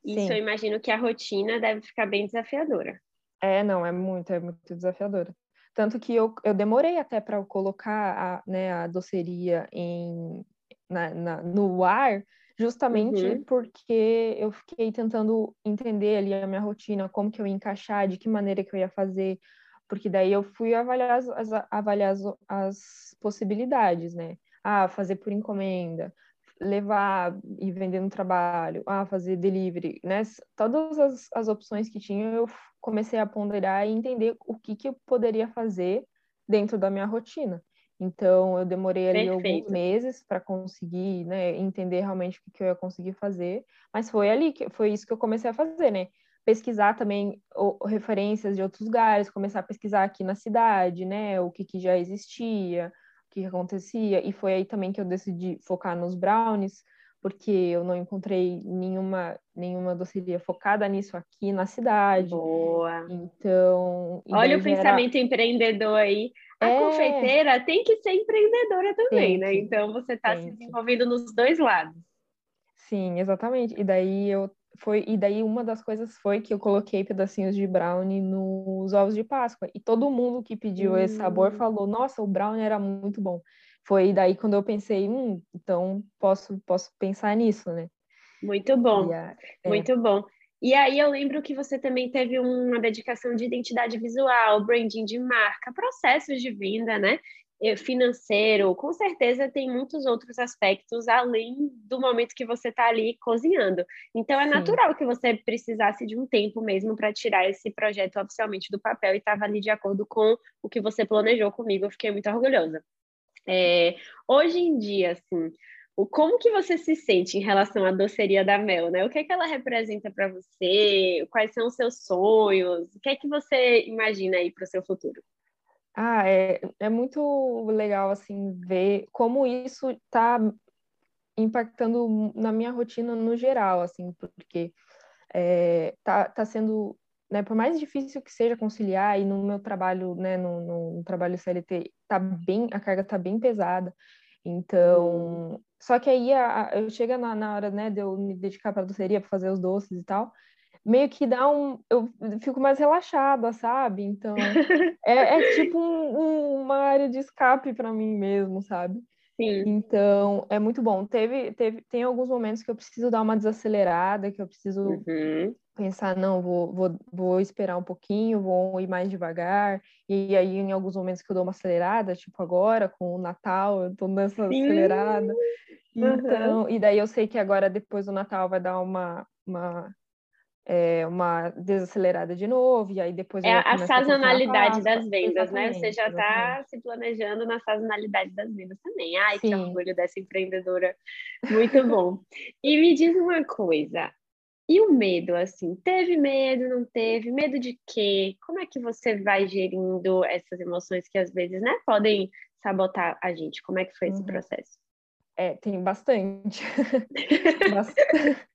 Isso 0.05 0.31
Sim. 0.31 0.33
eu 0.33 0.37
imagino 0.37 0.79
que 0.79 0.91
a 0.91 0.97
rotina 0.97 1.59
deve 1.59 1.81
ficar 1.81 2.05
bem 2.05 2.25
desafiadora. 2.25 2.99
É, 3.41 3.63
não, 3.63 3.85
é 3.85 3.91
muito, 3.91 4.31
é 4.31 4.39
muito 4.39 4.73
desafiadora. 4.75 5.35
Tanto 5.73 5.99
que 5.99 6.13
eu, 6.15 6.33
eu 6.43 6.53
demorei 6.53 6.97
até 6.97 7.19
para 7.21 7.43
colocar 7.45 8.39
a, 8.39 8.43
né, 8.49 8.71
a 8.73 8.87
doceria 8.87 9.67
em, 9.71 10.43
na, 10.89 11.13
na- 11.13 11.41
no 11.43 11.83
ar, 11.83 12.23
justamente 12.59 13.25
Uhum. 13.27 13.43
porque 13.45 14.35
eu 14.37 14.51
fiquei 14.51 14.91
tentando 14.91 15.55
entender 15.65 16.17
ali 16.17 16.33
a 16.33 16.45
minha 16.45 16.59
rotina, 16.61 17.09
como 17.09 17.31
que 17.31 17.41
eu 17.41 17.47
ia 17.47 17.53
encaixar, 17.53 18.07
de 18.07 18.17
que 18.17 18.29
maneira 18.29 18.63
que 18.63 18.75
eu 18.75 18.79
ia 18.79 18.89
fazer, 18.89 19.39
porque 19.87 20.09
daí 20.09 20.31
eu 20.31 20.43
fui 20.43 20.73
avaliar 20.75 21.17
as, 21.17 21.29
as- 21.29 21.67
avaliar 21.71 22.11
as, 22.11 22.21
as 22.47 22.79
possibilidades, 23.19 24.13
né? 24.13 24.35
Ah, 24.63 24.87
fazer 24.87 25.15
por 25.17 25.31
encomenda, 25.31 26.13
levar 26.61 27.37
e 27.59 27.71
vender 27.71 27.99
no 27.99 28.09
trabalho, 28.09 28.83
ah, 28.85 29.05
fazer 29.05 29.35
delivery, 29.35 29.99
né? 30.03 30.21
Todas 30.55 30.99
as, 30.99 31.27
as 31.33 31.47
opções 31.47 31.89
que 31.89 31.99
tinha, 31.99 32.27
eu 32.31 32.47
comecei 32.79 33.19
a 33.19 33.25
ponderar 33.25 33.87
e 33.87 33.91
entender 33.91 34.35
o 34.45 34.57
que, 34.57 34.75
que 34.75 34.87
eu 34.87 34.95
poderia 35.05 35.47
fazer 35.47 36.05
dentro 36.47 36.77
da 36.77 36.89
minha 36.89 37.05
rotina. 37.05 37.63
Então, 37.99 38.57
eu 38.57 38.65
demorei 38.65 39.09
ali 39.09 39.27
alguns 39.27 39.43
Perfeito. 39.43 39.71
meses 39.71 40.23
para 40.27 40.39
conseguir, 40.39 41.23
né, 41.25 41.55
entender 41.57 42.01
realmente 42.01 42.39
o 42.39 42.43
que, 42.45 42.51
que 42.57 42.63
eu 42.63 42.67
ia 42.67 42.75
conseguir 42.75 43.13
fazer, 43.13 43.63
mas 43.93 44.09
foi 44.09 44.29
ali 44.29 44.51
que 44.51 44.69
foi 44.71 44.91
isso 44.91 45.05
que 45.05 45.13
eu 45.13 45.17
comecei 45.17 45.49
a 45.51 45.53
fazer, 45.53 45.91
né? 45.91 46.07
Pesquisar 46.43 46.95
também 46.95 47.39
o, 47.55 47.85
referências 47.85 48.55
de 48.55 48.63
outros 48.63 48.81
lugares, 48.81 49.29
começar 49.29 49.59
a 49.59 49.63
pesquisar 49.63 50.03
aqui 50.03 50.23
na 50.23 50.33
cidade, 50.33 51.05
né, 51.05 51.39
o 51.39 51.51
que, 51.51 51.63
que 51.63 51.79
já 51.79 51.95
existia, 51.97 52.91
que, 53.31 53.45
acontecia, 53.45 54.27
e 54.27 54.31
foi 54.31 54.53
aí 54.53 54.65
também 54.65 54.91
que 54.91 54.99
eu 55.01 55.05
decidi 55.05 55.57
focar 55.65 55.97
nos 55.97 56.13
brownies, 56.13 56.83
porque 57.21 57.51
eu 57.51 57.83
não 57.83 57.95
encontrei 57.95 58.61
nenhuma, 58.65 59.39
nenhuma 59.55 59.95
doceria 59.95 60.39
focada 60.39 60.87
nisso 60.87 61.15
aqui 61.15 61.51
na 61.53 61.65
cidade. 61.65 62.29
Boa. 62.29 63.05
Então, 63.09 64.21
Olha 64.29 64.57
o 64.57 64.61
já 64.61 64.69
era- 64.69 64.77
pensamento 64.83 65.17
empreendedor 65.17 65.97
aí. 65.97 66.31
A 66.59 66.67
É. 66.69 66.79
confeiteira 66.79 67.59
tem 67.63 67.83
que 67.83 67.95
ser 67.97 68.11
empreendedora 68.11 68.95
também, 68.95 69.29
Tem 69.31 69.37
né? 69.39 69.53
Então 69.55 69.93
você 69.93 70.13
está 70.13 70.37
se 70.37 70.51
desenvolvendo 70.51 71.05
nos 71.05 71.33
dois 71.33 71.57
lados. 71.57 71.95
Sim, 72.75 73.19
exatamente. 73.19 73.79
E 73.79 73.83
daí 73.83 74.29
eu 74.29 74.49
foi 74.79 75.03
e 75.07 75.17
daí 75.17 75.43
uma 75.43 75.63
das 75.63 75.83
coisas 75.83 76.17
foi 76.17 76.41
que 76.41 76.53
eu 76.53 76.59
coloquei 76.59 77.03
pedacinhos 77.03 77.55
de 77.55 77.67
brownie 77.67 78.21
nos 78.21 78.93
ovos 78.93 79.15
de 79.15 79.23
Páscoa 79.23 79.69
e 79.75 79.79
todo 79.79 80.09
mundo 80.11 80.43
que 80.43 80.57
pediu 80.57 80.97
esse 80.97 81.15
sabor 81.17 81.51
Hum. 81.51 81.53
falou: 81.53 81.87
"Nossa, 81.87 82.21
o 82.21 82.27
brownie 82.27 82.63
era 82.63 82.79
muito 82.79 83.21
bom". 83.21 83.41
Foi 83.87 84.13
daí 84.13 84.35
quando 84.35 84.53
eu 84.55 84.63
pensei, 84.63 85.09
hum, 85.09 85.41
então 85.53 86.03
posso 86.19 86.59
posso 86.65 86.91
pensar 86.99 87.35
nisso, 87.35 87.71
né? 87.73 87.87
Muito 88.41 88.75
bom. 88.77 89.13
A- 89.13 89.35
é. 89.63 89.85
Muito 89.85 89.97
bom. 90.01 90.23
E 90.61 90.73
aí 90.73 90.99
eu 90.99 91.09
lembro 91.09 91.41
que 91.41 91.55
você 91.55 91.79
também 91.79 92.11
teve 92.11 92.39
uma 92.39 92.79
dedicação 92.79 93.35
de 93.35 93.45
identidade 93.45 93.97
visual, 93.99 94.65
branding 94.65 95.05
de 95.05 95.19
marca, 95.19 95.73
processos 95.73 96.41
de 96.41 96.51
venda, 96.53 96.99
né? 96.99 97.19
Financeiro, 97.77 98.75
com 98.75 98.91
certeza 98.91 99.49
tem 99.49 99.69
muitos 99.69 100.05
outros 100.05 100.39
aspectos 100.39 101.07
além 101.07 101.69
do 101.85 101.99
momento 101.99 102.33
que 102.35 102.45
você 102.45 102.69
está 102.69 102.87
ali 102.87 103.17
cozinhando. 103.21 103.85
Então 104.15 104.39
é 104.39 104.45
Sim. 104.45 104.49
natural 104.49 104.95
que 104.95 105.05
você 105.05 105.35
precisasse 105.35 106.05
de 106.05 106.17
um 106.17 106.25
tempo 106.25 106.61
mesmo 106.61 106.95
para 106.95 107.13
tirar 107.13 107.47
esse 107.47 107.69
projeto 107.71 108.19
oficialmente 108.19 108.69
do 108.71 108.79
papel 108.79 109.13
e 109.13 109.17
estava 109.17 109.45
ali 109.45 109.59
de 109.59 109.69
acordo 109.69 110.05
com 110.05 110.35
o 110.61 110.69
que 110.69 110.81
você 110.81 111.05
planejou 111.05 111.51
comigo. 111.51 111.85
Eu 111.85 111.91
fiquei 111.91 112.11
muito 112.11 112.29
orgulhosa. 112.29 112.83
É, 113.47 113.95
hoje 114.27 114.59
em 114.59 114.77
dia, 114.77 115.11
assim, 115.11 115.51
o 115.95 116.05
como 116.07 116.39
que 116.39 116.51
você 116.51 116.77
se 116.77 116.95
sente 116.95 117.37
em 117.37 117.41
relação 117.41 117.85
à 117.85 117.91
doceria 117.91 118.43
da 118.43 118.57
Mel, 118.57 118.89
né? 118.89 119.05
O 119.05 119.09
que 119.09 119.19
é 119.19 119.23
que 119.23 119.31
ela 119.31 119.45
representa 119.45 120.09
para 120.09 120.29
você? 120.29 121.27
Quais 121.29 121.53
são 121.53 121.67
os 121.67 121.75
seus 121.75 122.05
sonhos? 122.05 122.95
O 122.95 122.99
que 122.99 123.09
é 123.09 123.15
que 123.15 123.27
você 123.27 123.83
imagina 123.85 124.37
aí 124.37 124.51
para 124.51 124.63
o 124.63 124.67
seu 124.67 124.83
futuro? 124.83 125.21
Ah, 125.93 126.27
é, 126.27 126.61
é 126.79 126.89
muito 126.89 127.65
legal, 127.69 128.09
assim, 128.11 128.57
ver 128.61 129.07
como 129.11 129.45
isso 129.45 129.89
está 129.89 130.39
impactando 131.37 132.31
na 132.35 132.51
minha 132.51 132.71
rotina 132.71 133.15
no 133.15 133.35
geral, 133.35 133.81
assim, 133.81 134.13
porque 134.13 134.73
é, 135.33 135.95
tá, 136.03 136.25
tá 136.29 136.45
sendo, 136.45 136.97
né, 137.29 137.43
por 137.43 137.55
mais 137.55 137.79
difícil 137.79 138.21
que 138.21 138.31
seja 138.31 138.57
conciliar, 138.57 139.19
e 139.19 139.25
no 139.25 139.43
meu 139.43 139.59
trabalho, 139.59 140.15
né, 140.15 140.37
no, 140.37 140.61
no, 140.61 140.91
no 140.97 141.03
trabalho 141.03 141.37
CLT, 141.37 141.91
tá 142.07 142.19
bem, 142.19 142.67
a 142.71 142.79
carga 142.79 143.03
tá 143.03 143.17
bem 143.17 143.39
pesada, 143.39 143.93
então, 144.45 145.53
hum. 145.55 145.59
só 145.81 145.99
que 145.99 146.09
aí 146.09 146.33
a, 146.33 146.69
a, 146.69 146.79
eu 146.79 146.89
chega 146.89 147.17
na, 147.17 147.35
na 147.35 147.55
hora, 147.55 147.69
né, 147.69 147.89
de 147.89 148.01
eu 148.01 148.17
me 148.17 148.35
dedicar 148.35 148.73
para 148.73 148.85
doceria, 148.85 149.19
para 149.19 149.29
fazer 149.29 149.49
os 149.49 149.59
doces 149.59 149.91
e 149.91 150.03
tal, 150.03 150.31
meio 150.85 151.09
que 151.09 151.25
dá 151.25 151.49
um. 151.49 151.79
Eu 151.89 152.11
fico 152.41 152.59
mais 152.59 152.79
relaxada, 152.79 153.53
sabe? 153.53 154.03
Então, 154.03 154.35
é, 155.05 155.13
é 155.13 155.55
tipo 155.55 155.77
um, 155.77 156.19
um, 156.19 156.61
uma 156.61 156.77
área 156.77 157.09
de 157.09 157.19
escape 157.19 157.73
para 157.73 157.93
mim 157.93 158.17
mesmo, 158.17 158.61
sabe? 158.61 158.99
Sim. 159.39 159.63
Então, 159.65 160.45
é 160.49 160.59
muito 160.59 160.81
bom. 160.81 161.05
Teve, 161.05 161.51
teve, 161.53 161.81
tem 161.89 162.03
alguns 162.03 162.29
momentos 162.29 162.61
que 162.61 162.69
eu 162.69 162.75
preciso 162.75 163.09
dar 163.09 163.21
uma 163.21 163.35
desacelerada, 163.37 164.31
que 164.31 164.41
eu 164.41 164.47
preciso 164.47 165.03
uhum. 165.07 165.55
pensar, 165.75 166.15
não, 166.15 166.41
vou, 166.41 166.71
vou, 166.71 166.99
vou 167.11 167.39
esperar 167.39 167.77
um 167.77 167.83
pouquinho, 167.83 168.41
vou 168.41 168.79
ir 168.79 168.87
mais 168.87 169.09
devagar. 169.09 169.81
E 170.07 170.35
aí, 170.35 170.57
em 170.57 170.71
alguns 170.71 170.95
momentos 170.95 171.23
que 171.23 171.31
eu 171.31 171.33
dou 171.33 171.43
uma 171.43 171.51
acelerada, 171.51 172.15
tipo 172.15 172.41
agora, 172.43 172.87
com 172.87 173.15
o 173.15 173.17
Natal, 173.17 173.83
eu 173.83 173.95
tô 173.95 174.07
nessa 174.07 174.47
Sim. 174.47 174.63
acelerada. 174.63 175.33
Então, 175.95 176.63
uhum. 176.63 176.69
e 176.69 176.79
daí 176.79 176.99
eu 176.99 177.07
sei 177.07 177.27
que 177.27 177.39
agora, 177.39 177.69
depois 177.69 178.05
do 178.05 178.11
Natal, 178.11 178.47
vai 178.47 178.59
dar 178.59 178.79
uma, 178.79 179.25
uma 179.45 179.93
é, 180.65 181.05
uma 181.07 181.49
desacelerada 181.49 182.35
de 182.35 182.47
novo, 182.47 182.91
e 182.91 183.01
aí 183.01 183.11
depois... 183.11 183.43
É 183.43 183.53
a 183.53 183.77
sazonalidade 183.79 184.81
das 184.81 185.07
vendas, 185.09 185.51
né? 185.51 185.73
Você 185.73 185.91
já 185.91 186.07
está 186.07 186.63
se 186.67 186.79
planejando 186.81 187.45
na 187.45 187.59
sazonalidade 187.59 188.31
das 188.31 188.53
vendas 188.53 188.77
também. 188.83 189.17
Ai, 189.17 189.39
Sim. 189.39 189.49
que 189.49 189.55
orgulho 189.55 189.95
dessa 189.95 190.19
empreendedora. 190.19 190.95
Muito 191.49 191.87
bom. 191.87 192.19
e 192.63 192.79
me 192.79 192.93
diz 192.93 193.15
uma 193.15 193.43
coisa, 193.43 194.11
e 194.69 194.79
o 194.79 194.93
medo, 194.93 195.35
assim, 195.35 195.75
teve 195.83 196.15
medo, 196.15 196.69
não 196.69 196.85
teve? 196.85 197.29
Medo 197.29 197.59
de 197.59 197.77
quê? 197.85 198.37
Como 198.45 198.59
é 198.59 198.65
que 198.65 198.79
você 198.79 199.17
vai 199.17 199.45
gerindo 199.45 200.23
essas 200.23 200.59
emoções 200.61 201.09
que 201.09 201.17
às 201.17 201.29
vezes, 201.33 201.61
né, 201.61 201.77
podem 201.85 202.31
sabotar 202.63 203.19
a 203.21 203.33
gente? 203.33 203.61
Como 203.63 203.79
é 203.79 203.85
que 203.85 203.97
foi 203.97 204.07
esse 204.07 204.21
uhum. 204.21 204.25
processo? 204.25 204.79
É, 205.35 205.55
tem 205.55 205.81
bastante. 205.83 206.63
bastante. 207.73 208.50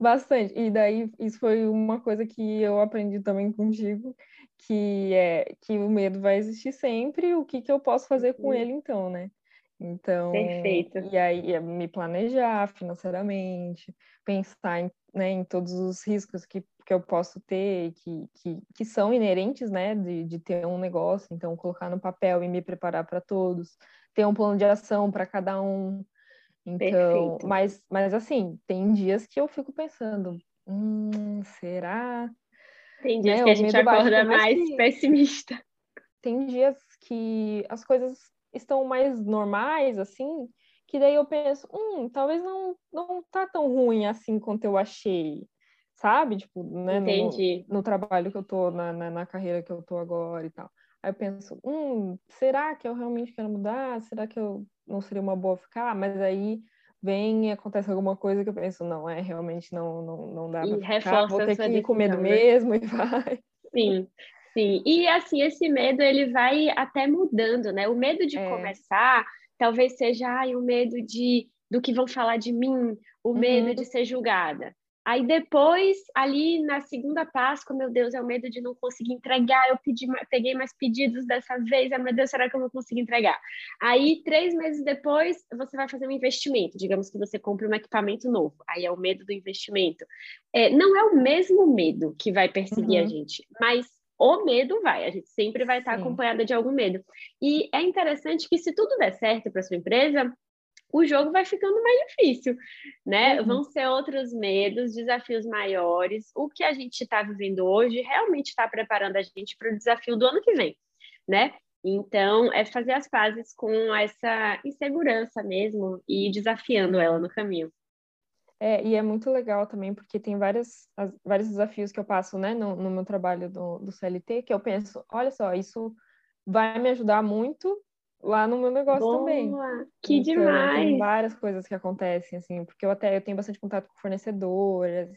Bastante. 0.00 0.58
E 0.58 0.70
daí, 0.70 1.10
isso 1.18 1.38
foi 1.38 1.66
uma 1.68 2.00
coisa 2.00 2.24
que 2.24 2.62
eu 2.62 2.80
aprendi 2.80 3.20
também 3.20 3.52
contigo, 3.52 4.16
que 4.58 5.12
é 5.12 5.54
que 5.60 5.76
o 5.76 5.90
medo 5.90 6.20
vai 6.20 6.38
existir 6.38 6.72
sempre, 6.72 7.34
o 7.34 7.44
que, 7.44 7.60
que 7.60 7.70
eu 7.70 7.78
posso 7.78 8.08
fazer 8.08 8.34
com 8.34 8.52
ele 8.52 8.72
então, 8.72 9.10
né? 9.10 9.30
Então, 9.78 10.32
Perfeito. 10.32 10.98
e 11.12 11.18
aí 11.18 11.52
é 11.52 11.60
me 11.60 11.86
planejar 11.86 12.68
financeiramente, 12.68 13.94
pensar 14.24 14.80
em, 14.80 14.90
né, 15.14 15.30
em 15.30 15.44
todos 15.44 15.72
os 15.72 16.06
riscos 16.06 16.46
que, 16.46 16.62
que 16.84 16.94
eu 16.94 17.00
posso 17.00 17.40
ter, 17.40 17.92
que, 17.92 18.28
que, 18.34 18.58
que 18.74 18.84
são 18.84 19.12
inerentes, 19.12 19.70
né, 19.70 19.94
de, 19.94 20.24
de 20.24 20.38
ter 20.38 20.66
um 20.66 20.78
negócio, 20.78 21.28
então 21.32 21.56
colocar 21.56 21.90
no 21.90 22.00
papel 22.00 22.42
e 22.42 22.48
me 22.48 22.60
preparar 22.62 23.06
para 23.06 23.20
todos, 23.20 23.76
ter 24.14 24.26
um 24.26 24.34
plano 24.34 24.58
de 24.58 24.64
ação 24.64 25.10
para 25.10 25.26
cada 25.26 25.60
um, 25.62 26.04
então, 26.64 27.38
mas, 27.44 27.82
mas 27.90 28.12
assim, 28.14 28.58
tem 28.66 28.92
dias 28.92 29.26
que 29.26 29.40
eu 29.40 29.48
fico 29.48 29.72
pensando, 29.72 30.38
hum, 30.66 31.42
será? 31.58 32.30
Tem 33.02 33.20
dias 33.20 33.38
né? 33.38 33.44
que 33.44 33.50
a 33.50 33.54
gente 33.54 33.76
acorda 33.76 34.24
mais 34.24 34.54
que... 34.54 34.76
pessimista. 34.76 35.62
Tem 36.20 36.46
dias 36.46 36.76
que 37.00 37.64
as 37.68 37.84
coisas 37.84 38.18
estão 38.52 38.84
mais 38.84 39.24
normais, 39.24 39.98
assim, 39.98 40.48
que 40.86 40.98
daí 40.98 41.14
eu 41.14 41.24
penso, 41.24 41.66
hum, 41.72 42.08
talvez 42.08 42.42
não, 42.42 42.76
não 42.92 43.24
tá 43.30 43.46
tão 43.46 43.68
ruim 43.68 44.06
assim 44.06 44.38
quanto 44.38 44.64
eu 44.64 44.76
achei, 44.76 45.46
sabe? 45.94 46.36
Tipo, 46.36 46.62
né, 46.62 46.98
Entendi. 46.98 47.64
No, 47.68 47.76
no 47.76 47.82
trabalho 47.82 48.30
que 48.30 48.36
eu 48.36 48.42
tô, 48.42 48.70
na, 48.70 48.92
na, 48.92 49.10
na 49.10 49.26
carreira 49.26 49.62
que 49.62 49.72
eu 49.72 49.82
tô 49.82 49.96
agora 49.96 50.46
e 50.46 50.50
tal. 50.50 50.70
Aí 51.02 51.10
eu 51.10 51.14
penso, 51.14 51.58
hum, 51.64 52.18
será 52.28 52.74
que 52.76 52.86
eu 52.86 52.94
realmente 52.94 53.32
quero 53.32 53.48
mudar? 53.48 54.02
Será 54.02 54.26
que 54.26 54.38
eu 54.38 54.66
não 54.90 55.00
seria 55.00 55.22
uma 55.22 55.36
boa 55.36 55.56
ficar? 55.56 55.94
Mas 55.94 56.20
aí 56.20 56.60
vem 57.02 57.48
e 57.48 57.52
acontece 57.52 57.90
alguma 57.90 58.16
coisa 58.16 58.42
que 58.42 58.50
eu 58.50 58.54
penso, 58.54 58.84
não, 58.84 59.08
é, 59.08 59.20
realmente 59.20 59.72
não, 59.72 60.02
não, 60.02 60.26
não 60.26 60.50
dá 60.50 60.62
pra 60.62 61.00
ficar, 61.00 61.26
vou 61.26 61.38
ter 61.46 61.56
que 61.56 61.62
ir 61.62 61.82
com 61.82 61.94
medo 61.94 62.16
né? 62.16 62.22
mesmo 62.22 62.74
e 62.76 62.78
vai. 62.80 63.38
Sim, 63.72 64.06
sim. 64.52 64.82
E 64.84 65.08
assim, 65.08 65.42
esse 65.42 65.68
medo, 65.68 66.02
ele 66.02 66.30
vai 66.30 66.68
até 66.70 67.06
mudando, 67.06 67.72
né? 67.72 67.88
O 67.88 67.94
medo 67.94 68.26
de 68.26 68.36
é. 68.36 68.48
começar, 68.48 69.24
talvez 69.56 69.96
seja 69.96 70.28
ai, 70.28 70.54
o 70.54 70.60
medo 70.60 71.00
de 71.02 71.48
do 71.70 71.80
que 71.80 71.94
vão 71.94 72.06
falar 72.06 72.36
de 72.36 72.52
mim, 72.52 72.96
o 73.22 73.32
medo 73.32 73.68
uhum. 73.68 73.74
de 73.74 73.84
ser 73.84 74.04
julgada. 74.04 74.74
Aí 75.10 75.26
depois, 75.26 75.98
ali 76.14 76.62
na 76.62 76.80
segunda 76.82 77.26
Páscoa, 77.26 77.74
meu 77.74 77.90
Deus, 77.90 78.14
é 78.14 78.22
o 78.22 78.24
medo 78.24 78.48
de 78.48 78.60
não 78.60 78.76
conseguir 78.76 79.12
entregar. 79.12 79.68
Eu 79.68 79.76
pedi, 79.76 80.06
peguei 80.30 80.54
mais 80.54 80.72
pedidos 80.72 81.26
dessa 81.26 81.58
vez. 81.58 81.90
Meu 81.90 82.14
Deus, 82.14 82.30
será 82.30 82.48
que 82.48 82.54
eu 82.54 82.60
vou 82.60 82.70
conseguir 82.70 83.00
entregar? 83.00 83.36
Aí, 83.82 84.22
três 84.24 84.54
meses 84.54 84.84
depois, 84.84 85.44
você 85.58 85.76
vai 85.76 85.88
fazer 85.88 86.06
um 86.06 86.12
investimento. 86.12 86.78
Digamos 86.78 87.10
que 87.10 87.18
você 87.18 87.40
compre 87.40 87.66
um 87.66 87.74
equipamento 87.74 88.30
novo. 88.30 88.54
Aí 88.68 88.86
é 88.86 88.92
o 88.92 88.96
medo 88.96 89.24
do 89.24 89.32
investimento. 89.32 90.06
É, 90.54 90.70
não 90.70 90.96
é 90.96 91.02
o 91.02 91.20
mesmo 91.20 91.66
medo 91.66 92.14
que 92.16 92.30
vai 92.30 92.48
perseguir 92.48 93.00
uhum. 93.00 93.04
a 93.04 93.08
gente, 93.08 93.44
mas 93.60 93.88
o 94.16 94.44
medo 94.44 94.80
vai. 94.80 95.06
A 95.06 95.10
gente 95.10 95.28
sempre 95.30 95.64
vai 95.64 95.80
estar 95.80 95.96
Sim. 95.96 96.02
acompanhada 96.02 96.44
de 96.44 96.54
algum 96.54 96.70
medo. 96.70 97.04
E 97.42 97.68
é 97.74 97.82
interessante 97.82 98.48
que, 98.48 98.58
se 98.58 98.72
tudo 98.72 98.96
der 98.96 99.14
certo 99.14 99.50
para 99.50 99.62
sua 99.64 99.76
empresa, 99.76 100.32
o 100.92 101.04
jogo 101.04 101.30
vai 101.30 101.44
ficando 101.44 101.82
mais 101.82 102.00
difícil, 102.08 102.56
né? 103.06 103.40
Uhum. 103.40 103.46
Vão 103.46 103.64
ser 103.64 103.86
outros 103.86 104.32
medos, 104.32 104.94
desafios 104.94 105.46
maiores. 105.46 106.30
O 106.34 106.48
que 106.48 106.64
a 106.64 106.72
gente 106.72 107.02
está 107.02 107.22
vivendo 107.22 107.66
hoje 107.66 108.00
realmente 108.00 108.48
está 108.48 108.68
preparando 108.68 109.16
a 109.16 109.22
gente 109.22 109.56
para 109.56 109.72
o 109.72 109.76
desafio 109.76 110.16
do 110.16 110.26
ano 110.26 110.40
que 110.40 110.52
vem, 110.54 110.76
né? 111.28 111.54
Então, 111.82 112.52
é 112.52 112.64
fazer 112.64 112.92
as 112.92 113.08
pazes 113.08 113.54
com 113.54 113.72
essa 113.94 114.60
insegurança 114.64 115.42
mesmo 115.42 116.02
e 116.06 116.30
desafiando 116.30 116.98
ela 116.98 117.18
no 117.18 117.28
caminho. 117.28 117.72
É, 118.62 118.84
e 118.86 118.94
é 118.94 119.00
muito 119.00 119.30
legal 119.30 119.66
também, 119.66 119.94
porque 119.94 120.20
tem 120.20 120.36
várias, 120.36 120.86
as, 120.94 121.10
vários 121.24 121.48
desafios 121.48 121.90
que 121.90 121.98
eu 121.98 122.04
passo 122.04 122.38
né, 122.38 122.52
no, 122.52 122.76
no 122.76 122.90
meu 122.90 123.06
trabalho 123.06 123.48
do, 123.48 123.78
do 123.78 123.90
CLT, 123.90 124.42
que 124.42 124.52
eu 124.52 124.60
penso, 124.60 125.02
olha 125.10 125.30
só, 125.30 125.54
isso 125.54 125.94
vai 126.46 126.78
me 126.78 126.90
ajudar 126.90 127.22
muito 127.22 127.82
lá 128.22 128.46
no 128.46 128.58
meu 128.58 128.70
negócio 128.70 129.00
Boa, 129.00 129.18
também. 129.18 129.52
Que 130.02 130.18
então, 130.18 130.34
demais! 130.34 130.76
Tem 130.76 130.98
várias 130.98 131.34
coisas 131.34 131.66
que 131.66 131.74
acontecem, 131.74 132.38
assim, 132.38 132.64
porque 132.64 132.84
eu 132.84 132.90
até 132.90 133.16
eu 133.16 133.20
tenho 133.20 133.36
bastante 133.36 133.58
contato 133.58 133.88
com 133.88 134.00
fornecedoras 134.00 135.10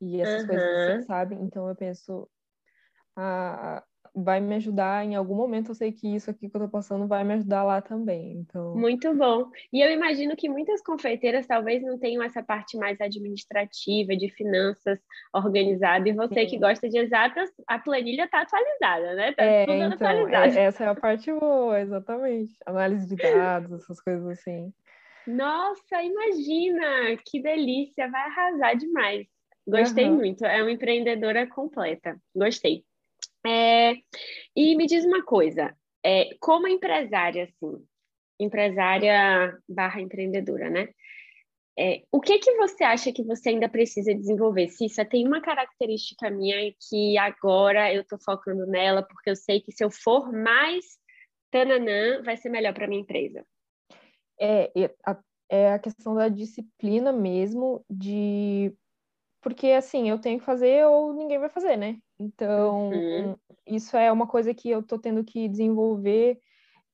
e 0.00 0.20
essas 0.20 0.42
uhum. 0.42 0.48
coisas 0.48 0.88
assim, 0.88 1.06
sabe? 1.06 1.34
Então 1.36 1.68
eu 1.68 1.76
penso, 1.76 2.28
ah, 3.16 3.82
vai 4.14 4.40
me 4.40 4.54
ajudar 4.56 5.04
em 5.04 5.14
algum 5.14 5.34
momento. 5.34 5.70
Eu 5.70 5.74
sei 5.74 5.92
que 5.92 6.14
isso 6.14 6.30
aqui 6.30 6.48
que 6.48 6.56
eu 6.56 6.62
tô 6.62 6.68
passando 6.68 7.06
vai 7.06 7.24
me 7.24 7.34
ajudar 7.34 7.62
lá 7.64 7.80
também. 7.80 8.32
Então... 8.38 8.74
Muito 8.76 9.14
bom. 9.14 9.50
E 9.72 9.80
eu 9.80 9.90
imagino 9.90 10.36
que 10.36 10.48
muitas 10.48 10.82
confeiteiras 10.82 11.46
talvez 11.46 11.82
não 11.82 11.98
tenham 11.98 12.22
essa 12.22 12.42
parte 12.42 12.76
mais 12.76 13.00
administrativa, 13.00 14.16
de 14.16 14.28
finanças 14.30 14.98
organizada. 15.32 16.08
E 16.08 16.12
você 16.12 16.42
Sim. 16.42 16.46
que 16.46 16.58
gosta 16.58 16.88
de 16.88 16.98
exatas, 16.98 17.50
a 17.66 17.78
planilha 17.78 18.28
tá 18.28 18.42
atualizada, 18.42 19.14
né? 19.14 19.32
Tá 19.32 19.42
é, 19.42 19.66
tudo 19.66 19.74
então, 19.74 19.92
atualizado. 19.92 20.58
É, 20.58 20.64
essa 20.64 20.84
é 20.84 20.88
a 20.88 20.94
parte 20.94 21.32
boa, 21.32 21.80
exatamente. 21.80 22.54
Análise 22.66 23.06
de 23.06 23.16
dados, 23.16 23.82
essas 23.82 24.00
coisas 24.00 24.26
assim. 24.26 24.72
Nossa, 25.26 26.02
imagina! 26.02 27.16
Que 27.24 27.40
delícia! 27.40 28.10
Vai 28.10 28.22
arrasar 28.22 28.76
demais. 28.76 29.26
Gostei 29.66 30.06
uhum. 30.06 30.16
muito. 30.16 30.44
É 30.44 30.60
uma 30.62 30.72
empreendedora 30.72 31.46
completa. 31.46 32.16
Gostei. 32.34 32.84
É, 33.46 33.94
e 34.54 34.76
me 34.76 34.86
diz 34.86 35.04
uma 35.04 35.24
coisa, 35.24 35.74
é, 36.04 36.30
como 36.40 36.68
empresária, 36.68 37.44
assim, 37.44 37.86
empresária 38.38 39.58
barra 39.68 40.00
empreendedora, 40.00 40.68
né? 40.68 40.88
É, 41.78 42.02
o 42.12 42.20
que 42.20 42.38
que 42.38 42.56
você 42.56 42.84
acha 42.84 43.12
que 43.12 43.22
você 43.22 43.50
ainda 43.50 43.68
precisa 43.68 44.14
desenvolver? 44.14 44.68
Cissa, 44.68 45.04
tem 45.04 45.26
uma 45.26 45.40
característica 45.40 46.28
minha 46.28 46.74
que 46.88 47.16
agora 47.16 47.92
eu 47.94 48.02
estou 48.02 48.18
focando 48.18 48.66
nela, 48.66 49.02
porque 49.02 49.30
eu 49.30 49.36
sei 49.36 49.60
que 49.60 49.72
se 49.72 49.82
eu 49.82 49.90
for 49.90 50.30
mais 50.32 50.98
tananã, 51.50 52.22
vai 52.22 52.36
ser 52.36 52.50
melhor 52.50 52.74
para 52.74 52.86
minha 52.86 53.00
empresa? 53.00 53.46
É, 54.38 54.70
a, 55.06 55.18
é 55.48 55.72
a 55.72 55.78
questão 55.78 56.14
da 56.14 56.28
disciplina 56.28 57.12
mesmo, 57.12 57.84
de 57.88 58.74
porque 59.40 59.68
assim, 59.68 60.08
eu 60.08 60.20
tenho 60.20 60.38
que 60.38 60.44
fazer 60.44 60.84
ou 60.86 61.14
ninguém 61.14 61.38
vai 61.38 61.48
fazer, 61.48 61.76
né? 61.76 61.98
Então, 62.20 62.90
uhum. 62.90 63.36
isso 63.66 63.96
é 63.96 64.12
uma 64.12 64.26
coisa 64.26 64.52
que 64.52 64.68
eu 64.68 64.82
tô 64.82 64.98
tendo 64.98 65.24
que 65.24 65.48
desenvolver, 65.48 66.38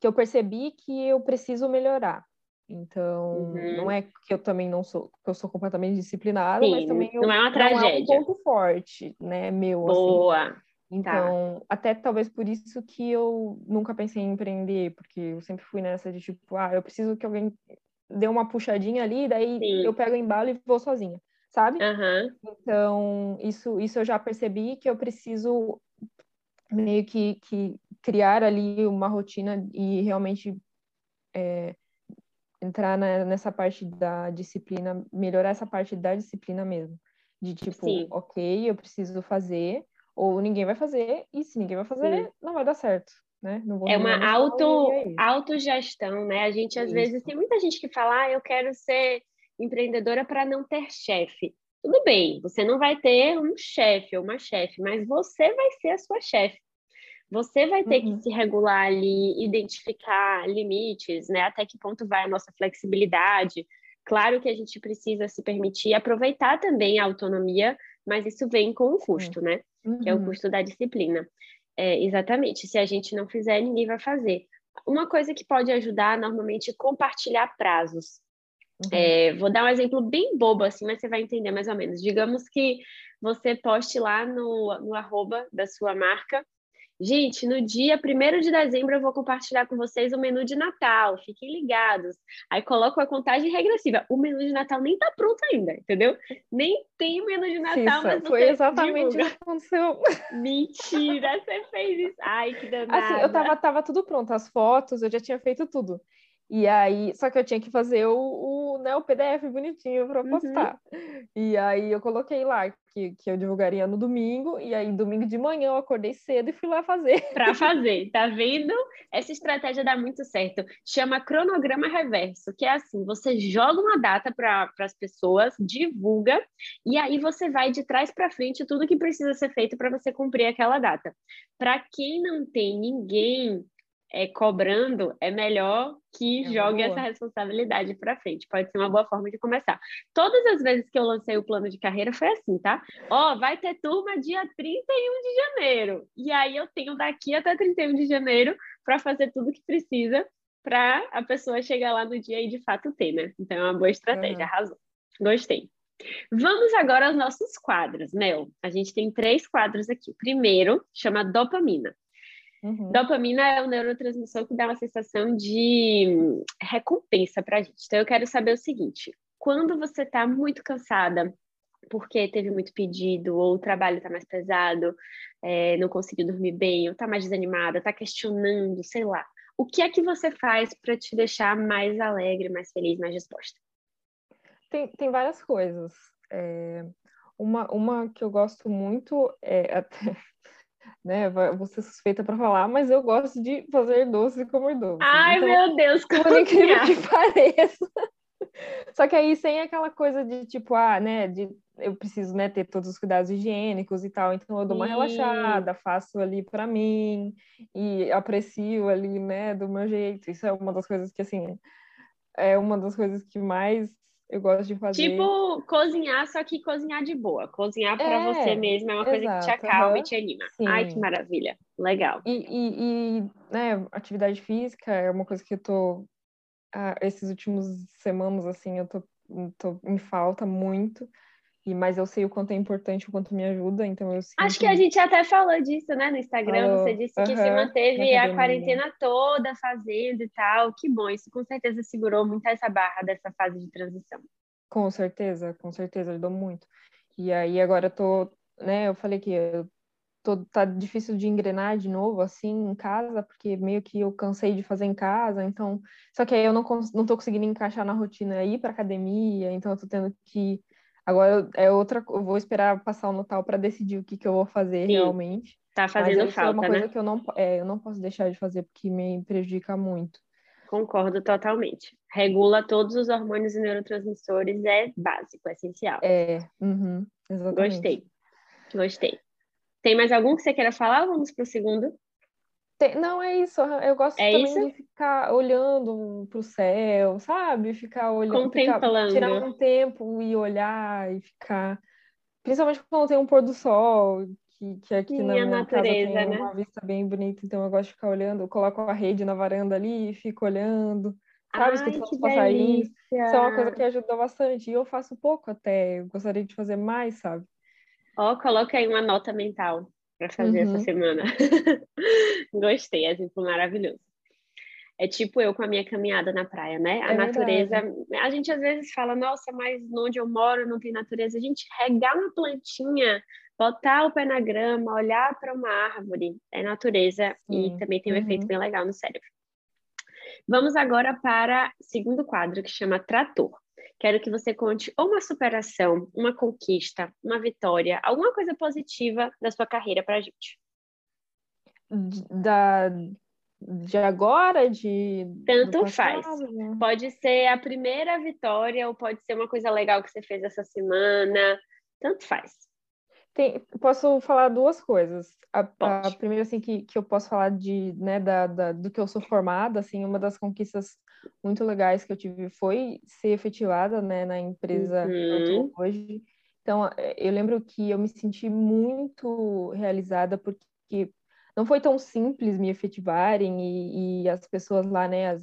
que 0.00 0.06
eu 0.06 0.12
percebi 0.12 0.70
que 0.70 1.08
eu 1.08 1.20
preciso 1.20 1.68
melhorar. 1.68 2.24
Então, 2.68 3.52
uhum. 3.52 3.76
não 3.76 3.90
é 3.90 4.02
que 4.02 4.32
eu 4.32 4.38
também 4.38 4.68
não 4.68 4.84
sou, 4.84 5.10
que 5.24 5.30
eu 5.30 5.34
sou 5.34 5.50
completamente 5.50 5.96
disciplinada, 5.96 6.64
Sim, 6.64 6.70
mas 6.70 6.86
também 6.86 7.10
eu, 7.12 7.22
não 7.22 7.32
é 7.32 7.40
uma 7.40 7.52
tragédia. 7.52 8.04
Não 8.06 8.14
é 8.14 8.20
um 8.20 8.24
ponto 8.24 8.42
forte, 8.42 9.16
né, 9.20 9.50
meu. 9.50 9.90
Assim. 9.90 10.00
Boa. 10.00 10.42
Assim. 10.42 10.60
Então, 10.92 11.58
tá. 11.60 11.66
até 11.68 11.94
talvez 11.94 12.28
por 12.28 12.48
isso 12.48 12.80
que 12.82 13.10
eu 13.10 13.58
nunca 13.66 13.92
pensei 13.94 14.22
em 14.22 14.32
empreender, 14.32 14.94
porque 14.94 15.20
eu 15.20 15.40
sempre 15.40 15.64
fui 15.64 15.82
nessa 15.82 16.12
de 16.12 16.20
tipo, 16.20 16.56
ah, 16.56 16.72
eu 16.72 16.82
preciso 16.82 17.16
que 17.16 17.26
alguém 17.26 17.52
dê 18.08 18.28
uma 18.28 18.48
puxadinha 18.48 19.02
ali, 19.02 19.26
daí 19.26 19.58
Sim. 19.58 19.84
eu 19.84 19.92
pego 19.92 20.12
o 20.12 20.16
embalo 20.16 20.48
e 20.48 20.60
vou 20.64 20.78
sozinha, 20.78 21.20
sabe? 21.57 21.79
Uhum. 21.83 22.37
Então, 22.61 23.38
isso, 23.40 23.81
isso 23.81 23.99
eu 23.99 24.05
já 24.05 24.19
percebi 24.19 24.77
que 24.77 24.90
eu 24.90 24.95
preciso 24.95 25.81
meio 26.71 27.03
que, 27.03 27.37
que 27.37 27.81
criar 28.03 28.42
ali 28.42 28.87
uma 28.87 29.09
rotina 29.09 29.66
e 29.73 30.03
realmente 30.03 30.55
é, 31.35 31.75
entrar 32.61 32.99
na, 32.99 33.25
nessa 33.25 33.51
parte 33.51 33.87
da 33.87 34.29
disciplina, 34.29 35.03
melhorar 35.11 35.49
essa 35.49 35.66
parte 35.66 35.97
da 35.97 36.14
disciplina 36.14 36.62
mesmo. 36.62 36.99
De 37.40 37.55
tipo, 37.55 37.87
Sim. 37.87 38.07
ok, 38.11 38.69
eu 38.69 38.75
preciso 38.75 39.23
fazer, 39.23 39.83
ou 40.14 40.42
ninguém 40.42 40.66
vai 40.66 40.75
fazer, 40.75 41.25
e 41.33 41.42
se 41.42 41.59
ninguém 41.59 41.77
vai 41.77 41.87
fazer, 41.87 42.25
Sim. 42.25 42.31
não 42.42 42.53
vai 42.53 42.66
dar 42.66 42.75
certo. 42.75 43.11
Né? 43.42 43.62
é 43.87 43.97
uma 43.97 44.31
auto, 44.31 44.90
é 44.92 45.14
autogestão, 45.19 46.27
né? 46.27 46.45
A 46.45 46.51
gente, 46.51 46.79
às 46.79 46.87
isso. 46.87 46.95
vezes, 46.95 47.23
tem 47.23 47.37
muita 47.37 47.59
gente 47.61 47.79
que 47.79 47.88
fala, 47.88 48.23
ah, 48.23 48.31
eu 48.31 48.40
quero 48.40 48.75
ser 48.75 49.23
empreendedora 49.59 50.25
para 50.25 50.45
não 50.45 50.64
ter 50.64 50.90
chefe. 50.90 51.55
Tudo 51.83 52.03
bem, 52.05 52.40
você 52.40 52.64
não 52.64 52.79
vai 52.79 52.97
ter 52.97 53.38
um 53.38 53.55
chefe 53.57 54.16
ou 54.16 54.25
uma 54.25 54.38
chefe, 54.38 54.81
mas 54.81 55.07
você 55.07 55.55
vai 55.55 55.71
ser 55.81 55.90
a 55.90 55.99
sua 55.99 56.21
chefe. 56.21 56.59
Você 57.31 57.66
vai 57.66 57.83
ter 57.85 58.05
uhum. 58.05 58.16
que 58.16 58.23
se 58.23 58.31
regular 58.31 58.87
ali, 58.87 59.45
identificar 59.45 60.49
limites, 60.49 61.29
né? 61.29 61.40
Até 61.40 61.66
que 61.66 61.79
ponto 61.79 62.07
vai 62.07 62.25
a 62.25 62.29
nossa 62.29 62.53
flexibilidade. 62.57 63.66
Claro 64.05 64.40
que 64.40 64.49
a 64.49 64.55
gente 64.55 64.79
precisa 64.79 65.27
se 65.27 65.42
permitir 65.42 65.92
aproveitar 65.95 66.59
também 66.61 67.01
a 67.01 67.05
autonomia, 67.05 67.77
mas 68.07 68.25
isso 68.27 68.49
vem 68.49 68.73
com 68.73 68.95
um 68.95 68.99
custo, 68.99 69.40
né? 69.40 69.61
Uhum. 69.85 69.99
Que 70.01 70.09
é 70.09 70.14
o 70.14 70.19
uhum. 70.19 70.27
custo 70.27 70.49
da 70.49 70.62
disciplina. 70.62 71.29
É, 71.77 72.03
exatamente. 72.03 72.69
Se 72.69 72.79
a 72.79 72.87
gente 72.87 73.14
não 73.14 73.29
fizer, 73.29 73.61
ninguém 73.61 73.87
vai 73.87 73.99
fazer. 73.99 74.47
Uma 74.87 75.09
coisa 75.09 75.35
que 75.35 75.45
pode 75.45 75.71
ajudar, 75.73 76.19
normalmente, 76.19 76.71
é 76.71 76.75
compartilhar 76.77 77.55
prazos. 77.57 78.21
Uhum. 78.84 78.90
É, 78.92 79.34
vou 79.34 79.50
dar 79.50 79.64
um 79.64 79.68
exemplo 79.68 80.00
bem 80.00 80.36
bobo, 80.36 80.64
assim, 80.64 80.84
mas 80.84 81.00
você 81.00 81.08
vai 81.08 81.22
entender 81.22 81.50
mais 81.50 81.68
ou 81.68 81.74
menos. 81.74 82.00
Digamos 82.00 82.48
que 82.48 82.78
você 83.20 83.54
poste 83.54 83.98
lá 83.98 84.26
no, 84.26 84.78
no 84.80 84.94
arroba 84.94 85.46
da 85.52 85.66
sua 85.66 85.94
marca 85.94 86.44
Gente, 86.98 87.46
no 87.46 87.60
dia 87.60 88.00
1 88.02 88.40
de 88.40 88.50
dezembro 88.50 88.94
eu 88.94 89.00
vou 89.02 89.12
compartilhar 89.12 89.66
com 89.66 89.76
vocês 89.76 90.14
o 90.14 90.18
menu 90.18 90.44
de 90.44 90.56
Natal, 90.56 91.18
fiquem 91.18 91.60
ligados. 91.60 92.16
Aí 92.50 92.62
coloco 92.62 92.98
a 93.00 93.06
contagem 93.06 93.50
regressiva. 93.50 94.06
O 94.08 94.16
menu 94.16 94.38
de 94.38 94.52
Natal 94.52 94.80
nem 94.80 94.96
tá 94.96 95.12
pronto 95.14 95.38
ainda, 95.52 95.74
entendeu? 95.74 96.16
Nem 96.50 96.74
tem 96.96 97.24
menu 97.24 97.44
de 97.44 97.58
Natal, 97.58 98.02
Cissa, 98.02 98.02
mas 98.02 98.26
foi 98.26 98.48
exatamente 98.48 99.14
o 99.14 99.20
que 99.20 99.36
aconteceu. 99.42 100.00
Mentira, 100.32 101.38
você 101.38 101.64
fez 101.70 101.98
isso. 101.98 102.16
Ai, 102.22 102.54
que 102.54 102.66
danada. 102.70 102.98
Assim, 102.98 103.22
eu 103.22 103.30
tava, 103.30 103.56
tava 103.56 103.82
tudo 103.82 104.02
pronto, 104.02 104.32
as 104.32 104.48
fotos, 104.48 105.02
eu 105.02 105.10
já 105.10 105.20
tinha 105.20 105.38
feito 105.38 105.66
tudo. 105.66 106.00
E 106.48 106.66
aí, 106.66 107.12
só 107.16 107.28
que 107.28 107.38
eu 107.38 107.44
tinha 107.44 107.61
que 107.61 107.70
fazer 107.70 108.06
o, 108.06 108.16
o, 108.16 108.78
né, 108.78 108.94
o 108.94 109.02
PDF 109.02 109.42
bonitinho 109.50 110.06
para 110.06 110.22
uhum. 110.22 110.30
postar. 110.30 110.78
Uhum. 110.92 111.26
E 111.35 111.56
aí 111.56 111.90
eu 111.90 112.00
coloquei 112.00 112.44
lá 112.44 112.70
que, 112.96 113.14
que 113.18 113.30
eu 113.30 113.37
divulgaria 113.37 113.87
no 113.87 113.98
domingo, 113.98 114.59
e 114.61 114.72
aí 114.72 114.90
domingo 114.92 115.26
de 115.26 115.37
manhã 115.37 115.68
eu 115.68 115.76
acordei 115.76 116.14
cedo 116.14 116.48
e 116.48 116.52
fui 116.52 116.68
lá 116.68 116.82
fazer. 116.85 117.20
Para 117.35 117.52
fazer, 117.54 118.11
tá 118.11 118.28
vendo? 118.28 118.72
Essa 119.12 119.32
estratégia 119.32 119.85
dá 119.85 119.96
muito 119.96 120.24
certo. 120.24 120.64
Chama 120.87 121.20
cronograma 121.20 121.88
reverso, 121.88 122.54
que 122.56 122.64
é 122.64 122.70
assim: 122.70 123.04
você 123.04 123.38
joga 123.38 123.80
uma 123.80 123.98
data 123.98 124.32
para 124.35 124.70
as 124.80 124.96
pessoas, 124.96 125.52
divulga, 125.59 126.40
e 126.87 126.96
aí 126.96 127.18
você 127.18 127.50
vai 127.50 127.72
de 127.72 127.85
trás 127.85 128.12
para 128.12 128.30
frente 128.30 128.64
tudo 128.64 128.87
que 128.87 128.96
precisa 128.96 129.35
ser 129.35 129.52
feito 129.52 129.76
para 129.76 129.90
você 129.90 130.12
cumprir 130.12 130.46
aquela 130.46 130.78
data. 130.78 131.12
Para 131.59 131.85
quem 131.92 132.22
não 132.22 132.46
tem 132.46 132.78
ninguém 132.78 133.64
é, 134.12 134.27
cobrando, 134.27 135.16
é 135.21 135.31
melhor 135.31 135.97
que 136.16 136.45
é 136.45 136.53
jogue 136.53 136.83
boa. 136.83 136.87
essa 136.87 137.01
responsabilidade 137.01 137.95
para 137.95 138.16
frente. 138.16 138.47
Pode 138.49 138.71
ser 138.71 138.79
uma 138.79 138.88
boa 138.88 139.07
forma 139.07 139.31
de 139.31 139.38
começar. 139.38 139.79
Todas 140.14 140.45
as 140.47 140.62
vezes 140.62 140.88
que 140.90 140.99
eu 140.99 141.05
lancei 141.05 141.37
o 141.37 141.45
plano 141.45 141.69
de 141.69 141.79
carreira 141.79 142.12
foi 142.12 142.29
assim, 142.29 142.59
tá? 142.59 142.83
Ó, 143.11 143.37
vai 143.38 143.57
ter 143.57 143.75
turma 143.81 144.19
dia 144.19 144.40
31 144.57 145.23
de 145.23 145.37
janeiro. 145.37 146.09
E 146.16 146.31
aí 146.31 146.57
eu 146.57 146.66
tenho 146.75 146.97
daqui 146.97 147.35
até 147.35 147.57
31 147.57 147.95
de 147.95 148.07
janeiro 148.07 148.57
para 148.85 148.99
fazer 148.99 149.33
tudo 149.33 149.53
que 149.53 149.62
precisa 149.66 150.27
para 150.62 151.07
a 151.12 151.23
pessoa 151.23 151.62
chegar 151.62 151.92
lá 151.92 152.05
no 152.05 152.19
dia 152.19 152.40
e 152.40 152.49
de 152.49 152.61
fato 152.62 152.92
ter, 152.92 153.12
né? 153.12 153.33
Então 153.38 153.57
é 153.57 153.62
uma 153.62 153.79
boa 153.79 153.90
estratégia, 153.90 154.38
uhum. 154.38 154.42
arrasou. 154.42 154.79
Gostei. 155.21 155.71
Vamos 156.31 156.75
agora 156.75 157.07
aos 157.07 157.16
nossos 157.16 157.57
quadros, 157.57 158.12
Mel. 158.12 158.49
A 158.62 158.69
gente 158.69 158.92
tem 158.92 159.11
três 159.11 159.47
quadros 159.47 159.88
aqui. 159.88 160.11
O 160.11 160.16
primeiro 160.16 160.85
chama 160.92 161.25
dopamina. 161.25 161.95
Uhum. 162.62 162.90
Dopamina 162.90 163.42
é 163.42 163.62
um 163.62 163.69
neurotransmissor 163.69 164.47
que 164.47 164.57
dá 164.57 164.66
uma 164.66 164.77
sensação 164.77 165.37
de 165.37 166.42
recompensa 166.61 167.42
para 167.42 167.59
a 167.59 167.62
gente. 167.62 167.85
Então, 167.87 167.99
eu 167.99 168.07
quero 168.07 168.27
saber 168.27 168.53
o 168.53 168.57
seguinte: 168.57 169.12
quando 169.38 169.79
você 169.79 170.03
está 170.03 170.27
muito 170.27 170.62
cansada, 170.64 171.33
porque 171.90 172.29
teve 172.29 172.51
muito 172.51 172.73
pedido, 172.73 173.37
ou 173.37 173.55
o 173.55 173.59
trabalho 173.59 173.99
está 173.99 174.11
mais 174.11 174.25
pesado, 174.25 174.95
é, 175.42 175.77
não 175.77 175.88
conseguiu 175.88 176.27
dormir 176.27 176.53
bem, 176.53 176.88
ou 176.88 176.92
está 176.92 177.07
mais 177.07 177.25
desanimada, 177.25 177.79
está 177.79 177.92
questionando, 177.92 178.83
sei 178.83 179.05
lá. 179.05 179.25
O 179.57 179.64
que 179.64 179.81
é 179.81 179.88
que 179.88 180.03
você 180.03 180.31
faz 180.31 180.75
para 180.75 180.97
te 180.97 181.16
deixar 181.16 181.57
mais 181.57 181.99
alegre, 181.99 182.49
mais 182.49 182.71
feliz, 182.73 182.99
mais 182.99 183.14
disposta? 183.14 183.59
Tem, 184.69 184.88
tem 184.88 185.11
várias 185.11 185.42
coisas. 185.42 185.95
É, 186.31 186.85
uma, 187.38 187.71
uma 187.73 188.09
que 188.09 188.23
eu 188.23 188.31
gosto 188.31 188.69
muito 188.69 189.33
é 189.40 189.79
até 189.79 190.16
né? 191.05 191.31
Ser 191.66 191.83
suspeita 191.83 192.25
para 192.25 192.37
falar, 192.37 192.68
mas 192.68 192.90
eu 192.90 193.03
gosto 193.03 193.40
de 193.42 193.66
fazer 193.70 194.07
doce 194.07 194.42
e 194.42 194.46
comer 194.46 194.79
doce. 194.79 194.99
Ai, 195.03 195.37
então, 195.37 195.49
meu 195.49 195.77
Deus, 195.77 196.05
como 196.05 196.38
incrível 196.38 196.81
que 196.81 196.96
pareça. 197.09 197.90
Só 198.94 199.07
que 199.07 199.14
aí 199.14 199.37
sem 199.37 199.61
aquela 199.61 199.90
coisa 199.90 200.25
de 200.25 200.46
tipo, 200.46 200.75
ah, 200.75 200.99
né, 200.99 201.29
de 201.29 201.49
eu 201.79 201.94
preciso, 201.94 202.35
né, 202.35 202.49
ter 202.49 202.64
todos 202.64 202.88
os 202.88 202.99
cuidados 202.99 203.31
higiênicos 203.31 204.05
e 204.05 204.11
tal, 204.11 204.33
então 204.33 204.59
eu 204.59 204.66
dou 204.66 204.77
uma 204.77 204.87
Sim. 204.87 204.92
relaxada, 204.92 205.75
faço 205.75 206.18
ali 206.18 206.42
para 206.42 206.66
mim 206.66 207.35
e 207.75 208.11
aprecio 208.11 208.88
ali, 208.88 209.18
né, 209.18 209.55
do 209.55 209.68
meu 209.68 209.87
jeito. 209.87 210.31
Isso 210.31 210.46
é 210.46 210.53
uma 210.53 210.72
das 210.72 210.87
coisas 210.87 211.12
que 211.12 211.20
assim, 211.20 211.59
é 212.37 212.57
uma 212.57 212.79
das 212.79 212.96
coisas 212.96 213.25
que 213.25 213.38
mais 213.38 213.90
eu 214.28 214.40
gosto 214.40 214.66
de 214.66 214.76
fazer. 214.76 215.10
Tipo, 215.10 215.62
cozinhar, 215.62 216.26
só 216.26 216.42
que 216.42 216.60
cozinhar 216.60 217.02
de 217.04 217.14
boa. 217.14 217.46
Cozinhar 217.48 217.96
para 217.96 218.16
é, 218.16 218.24
você 218.24 218.54
mesmo 218.56 218.90
é 218.90 218.94
uma 218.94 219.04
coisa 219.04 219.24
exato, 219.24 219.38
que 219.38 219.44
te 219.44 219.50
acalma 219.50 219.92
uhum. 219.92 219.96
e 219.98 220.02
te 220.02 220.16
anima. 220.16 220.44
Sim. 220.50 220.66
Ai, 220.66 220.86
que 220.86 220.98
maravilha. 220.98 221.58
Legal. 221.78 222.22
E, 222.26 222.32
e, 222.32 223.18
e, 223.18 223.30
né, 223.50 223.86
atividade 223.92 224.40
física 224.42 224.92
é 224.92 225.10
uma 225.10 225.24
coisa 225.24 225.44
que 225.44 225.54
eu 225.54 225.58
tô. 225.58 226.06
Ah, 226.74 226.96
esses 227.00 227.30
últimos 227.30 227.66
semanas, 228.00 228.46
assim, 228.46 228.78
eu 228.78 228.86
tô, 228.86 229.02
tô 229.56 229.80
em 229.84 229.98
falta 229.98 230.44
muito. 230.44 231.08
E, 231.66 231.74
mas 231.74 231.98
eu 231.98 232.07
sei 232.07 232.24
o 232.24 232.31
quanto 232.31 232.52
é 232.52 232.55
importante, 232.55 233.09
o 233.09 233.12
quanto 233.12 233.35
me 233.35 233.44
ajuda, 233.44 233.85
então 233.85 234.14
eu 234.14 234.22
sinto... 234.22 234.38
Acho 234.38 234.57
que 234.57 234.66
a 234.66 234.76
gente 234.76 234.96
até 235.00 235.24
falou 235.24 235.61
disso, 235.61 235.92
né, 235.96 236.12
no 236.12 236.16
Instagram, 236.16 236.76
você 236.76 236.94
disse 236.94 237.14
que 237.24 237.37
se 237.37 237.50
manteve 237.50 238.14
a 238.14 238.33
quarentena 238.33 238.92
toda 239.00 239.52
fazendo 239.57 240.22
e 240.22 240.29
tal, 240.29 240.72
que 240.72 240.88
bom, 240.88 241.11
isso 241.11 241.29
com 241.29 241.44
certeza 241.44 241.83
segurou 241.83 242.24
muito 242.24 242.46
essa 242.46 242.68
barra 242.68 243.02
dessa 243.02 243.33
fase 243.37 243.59
de 243.59 243.68
transição. 243.68 244.20
Com 244.70 244.88
certeza, 244.92 245.55
com 245.61 245.72
certeza, 245.72 246.12
ajudou 246.12 246.31
muito. 246.31 246.68
E 247.18 247.33
aí 247.33 247.61
agora 247.61 247.87
eu 247.87 247.90
tô, 247.90 248.31
né, 248.61 248.87
eu 248.87 248.94
falei 248.94 249.18
que 249.18 249.33
eu 249.33 249.66
tô, 250.22 250.37
tá 250.46 250.64
difícil 250.64 251.16
de 251.16 251.26
engrenar 251.26 251.76
de 251.79 251.88
novo, 251.88 252.20
assim, 252.20 252.70
em 252.70 252.76
casa, 252.76 253.24
porque 253.24 253.57
meio 253.57 253.83
que 253.83 253.98
eu 253.98 254.12
cansei 254.12 254.55
de 254.55 254.62
fazer 254.62 254.85
em 254.85 254.94
casa, 254.94 255.42
então... 255.42 255.81
Só 256.14 256.24
que 256.24 256.33
aí 256.33 256.44
eu 256.44 256.52
não, 256.52 256.64
não 256.94 257.05
tô 257.05 257.16
conseguindo 257.16 257.44
encaixar 257.44 257.85
na 257.85 257.92
rotina 257.92 258.44
ir 258.44 258.59
pra 258.59 258.70
academia, 258.70 259.50
então 259.50 259.72
eu 259.72 259.76
tô 259.76 259.88
tendo 259.88 260.14
que 260.26 260.61
Agora 261.07 261.49
é 261.55 261.71
outra, 261.71 262.05
eu 262.09 262.25
vou 262.25 262.37
esperar 262.37 262.83
passar 262.83 263.09
o 263.09 263.12
Natal 263.12 263.45
para 263.45 263.57
decidir 263.57 263.97
o 263.97 264.05
que, 264.05 264.16
que 264.16 264.27
eu 264.27 264.33
vou 264.33 264.45
fazer 264.45 264.87
Sim, 264.87 264.95
realmente. 264.95 265.57
Tá 265.73 265.87
fazendo 265.87 266.25
Mas 266.25 266.35
falta, 266.35 266.51
é 266.51 266.53
uma 266.53 266.66
coisa 266.66 266.87
né? 266.87 266.88
que 266.88 266.99
eu 266.99 267.03
não, 267.03 267.23
é, 267.37 267.61
eu 267.61 267.64
não 267.64 267.79
posso 267.79 268.01
deixar 268.01 268.29
de 268.29 268.37
fazer 268.37 268.64
porque 268.64 268.90
me 268.90 269.23
prejudica 269.25 269.77
muito. 269.77 270.19
Concordo 270.66 271.23
totalmente. 271.23 271.97
Regula 272.12 272.66
todos 272.66 272.97
os 272.97 273.09
hormônios 273.09 273.55
e 273.55 273.61
neurotransmissores 273.61 274.64
é 274.64 274.92
básico, 274.97 275.49
é 275.49 275.53
essencial. 275.53 276.01
É, 276.03 276.38
uhum, 276.61 277.07
exatamente. 277.31 277.75
Gostei. 277.75 278.07
Gostei. 278.75 279.21
Tem 279.83 279.95
mais 279.95 280.11
algum 280.11 280.35
que 280.35 280.42
você 280.42 280.53
queira 280.53 280.73
falar? 280.73 281.07
Vamos 281.07 281.31
para 281.31 281.45
o 281.45 281.47
segundo. 281.47 281.95
Tem, 282.78 282.94
não, 282.94 283.22
é 283.22 283.36
isso. 283.38 283.60
Eu 283.60 283.96
gosto 283.96 284.20
é 284.20 284.32
também 284.32 284.44
isso? 284.44 284.66
de 284.68 284.74
ficar 284.74 285.32
olhando 285.32 286.26
para 286.28 286.38
o 286.38 286.42
céu, 286.42 287.18
sabe? 287.18 287.72
Ficar 287.72 288.12
olhando, 288.12 288.42
Contemplando. 288.42 289.08
Ficar, 289.08 289.28
tirar 289.28 289.42
um 289.42 289.52
tempo 289.52 290.20
e 290.20 290.36
olhar 290.36 291.14
e 291.14 291.20
ficar. 291.20 291.80
Principalmente 292.42 292.82
quando 292.88 293.08
tem 293.08 293.16
um 293.16 293.26
pôr 293.26 293.42
do 293.42 293.54
sol, 293.54 294.26
que, 294.50 294.76
que 294.82 294.94
aqui 294.94 295.22
na 295.22 295.32
minha 295.32 295.46
natureza, 295.46 296.12
casa 296.12 296.26
tem 296.26 296.28
né? 296.28 296.36
uma 296.36 296.54
vista 296.54 296.80
bem 296.84 297.08
bonita, 297.08 297.44
então 297.44 297.64
eu 297.64 297.70
gosto 297.70 297.88
de 297.88 297.94
ficar 297.94 298.08
olhando. 298.08 298.42
Eu 298.42 298.48
coloco 298.48 298.82
a 298.82 298.92
rede 298.92 299.24
na 299.24 299.34
varanda 299.34 299.74
ali 299.74 300.10
e 300.10 300.14
fico 300.14 300.44
olhando, 300.44 301.16
sabe? 301.54 301.70
Ai, 301.70 301.74
Escutando 301.74 302.02
os 302.02 302.18
passarinhos. 302.18 302.88
delícia! 302.88 303.24
Isso 303.24 303.36
é 303.36 303.40
uma 303.40 303.54
coisa 303.54 303.72
que 303.72 303.82
ajuda 303.82 304.16
bastante. 304.16 304.70
E 304.70 304.74
eu 304.74 304.84
faço 304.84 305.16
pouco 305.16 305.50
até. 305.50 306.00
Eu 306.00 306.08
gostaria 306.08 306.44
de 306.44 306.54
fazer 306.54 306.76
mais, 306.76 307.18
sabe? 307.20 307.44
Ó, 308.18 308.36
coloca 308.36 308.76
aí 308.76 308.86
uma 308.86 309.00
nota 309.00 309.32
mental 309.32 309.88
para 310.18 310.31
fazer 310.31 310.61
essa 310.61 310.79
Uhum. 310.79 310.85
semana. 310.85 311.22
Gostei, 312.52 313.05
é 313.07 313.14
tipo 313.14 313.42
maravilhoso. 313.42 314.00
É 314.98 315.07
tipo 315.07 315.40
eu 315.42 315.55
com 315.55 315.62
a 315.62 315.66
minha 315.66 315.85
caminhada 315.85 316.33
na 316.33 316.44
praia, 316.44 316.79
né? 316.79 317.02
A 317.02 317.12
É 317.12 317.16
natureza, 317.16 317.83
verdade. 317.83 318.16
a 318.16 318.31
gente 318.31 318.50
às 318.50 318.59
vezes 318.61 318.92
fala, 318.92 319.14
nossa, 319.14 319.52
mas 319.52 319.83
onde 319.92 320.18
eu 320.18 320.26
moro 320.26 320.66
não 320.66 320.81
tem 320.81 320.90
natureza. 320.90 321.37
A 321.37 321.40
gente 321.40 321.66
regar 321.79 322.16
uma 322.16 322.33
plantinha, 322.33 323.22
botar 323.59 324.07
o 324.07 324.11
pé 324.12 324.24
na 324.24 324.40
grama, 324.40 324.94
olhar 324.94 325.38
para 325.38 325.52
uma 325.52 325.68
árvore, 325.68 326.37
é 326.50 326.62
natureza 326.62 327.37
e 327.50 327.70
Sim. 327.70 327.76
também 327.79 328.00
tem 328.00 328.12
um 328.14 328.16
efeito 328.16 328.42
Uhum. 328.42 328.48
bem 328.48 328.59
legal 328.59 328.87
no 328.87 328.92
cérebro. 328.94 329.29
Vamos 330.48 330.74
agora 330.76 331.12
para 331.22 331.72
o 331.79 331.85
segundo 331.85 332.24
quadro 332.24 332.62
que 332.62 332.70
chama 332.70 332.98
Trator. 332.98 333.50
Quero 333.98 334.20
que 334.20 334.30
você 334.30 334.52
conte 334.52 334.92
ou 334.96 335.09
uma 335.09 335.20
superação, 335.20 336.09
uma 336.14 336.35
conquista, 336.35 337.12
uma 337.24 337.40
vitória, 337.40 337.98
alguma 338.02 338.32
coisa 338.35 338.54
positiva 338.54 339.30
da 339.40 339.50
sua 339.50 339.66
carreira 339.66 340.02
para 340.02 340.16
a 340.16 340.20
gente. 340.20 340.59
Da, 342.30 342.90
de 343.61 343.96
agora, 343.96 344.68
de 344.68 345.26
Tanto 345.46 345.87
faz. 345.87 346.26
passado, 346.26 346.52
né? 346.52 346.76
Pode 346.78 347.11
ser 347.12 347.46
a 347.46 347.56
primeira 347.56 348.18
vitória 348.18 348.87
ou 348.87 348.94
pode 348.94 349.24
ser 349.24 349.35
uma 349.35 349.48
coisa 349.48 349.70
legal 349.70 350.02
que 350.02 350.11
você 350.11 350.20
fez 350.20 350.42
essa 350.42 350.62
semana. 350.62 351.59
Tanto 352.00 352.24
faz. 352.24 352.65
Tem, 353.37 353.61
posso 353.81 354.18
falar 354.22 354.49
duas 354.49 354.81
coisas. 354.81 355.37
A, 355.53 355.61
a 356.09 356.11
primeira, 356.11 356.42
assim, 356.42 356.59
que, 356.59 356.83
que 356.85 356.96
eu 356.96 357.03
posso 357.03 357.29
falar 357.29 357.51
de, 357.51 357.92
né, 357.94 358.18
da, 358.18 358.46
da, 358.46 358.72
do 358.72 358.90
que 358.90 358.99
eu 358.99 359.07
sou 359.07 359.20
formada, 359.20 359.79
assim, 359.81 360.07
uma 360.07 360.18
das 360.18 360.38
conquistas 360.38 360.96
muito 361.44 361.62
legais 361.62 362.03
que 362.03 362.11
eu 362.12 362.16
tive 362.16 362.49
foi 362.49 362.99
ser 363.07 363.29
efetivada, 363.29 364.01
né, 364.01 364.25
na 364.25 364.38
empresa 364.40 365.14
que 365.29 365.35
eu 365.35 365.42
Uhum. 365.42 365.70
tô 365.70 365.83
hoje. 365.83 366.22
Então, 366.62 366.87
eh, 366.96 367.14
eu 367.18 367.31
lembro 367.31 367.61
que 367.61 367.90
eu 367.90 367.99
me 367.99 368.09
senti 368.09 368.49
muito 368.49 369.68
realizada 369.72 370.38
porque 370.38 371.12
não 371.55 371.66
foi 371.66 371.79
tão 371.81 371.99
simples 371.99 372.59
me 372.59 372.70
efetivarem 372.70 373.61
e, 373.61 374.22
e 374.25 374.29
as 374.31 374.46
pessoas 374.49 374.87
lá, 374.87 375.07
né, 375.07 375.29
as, 375.33 375.42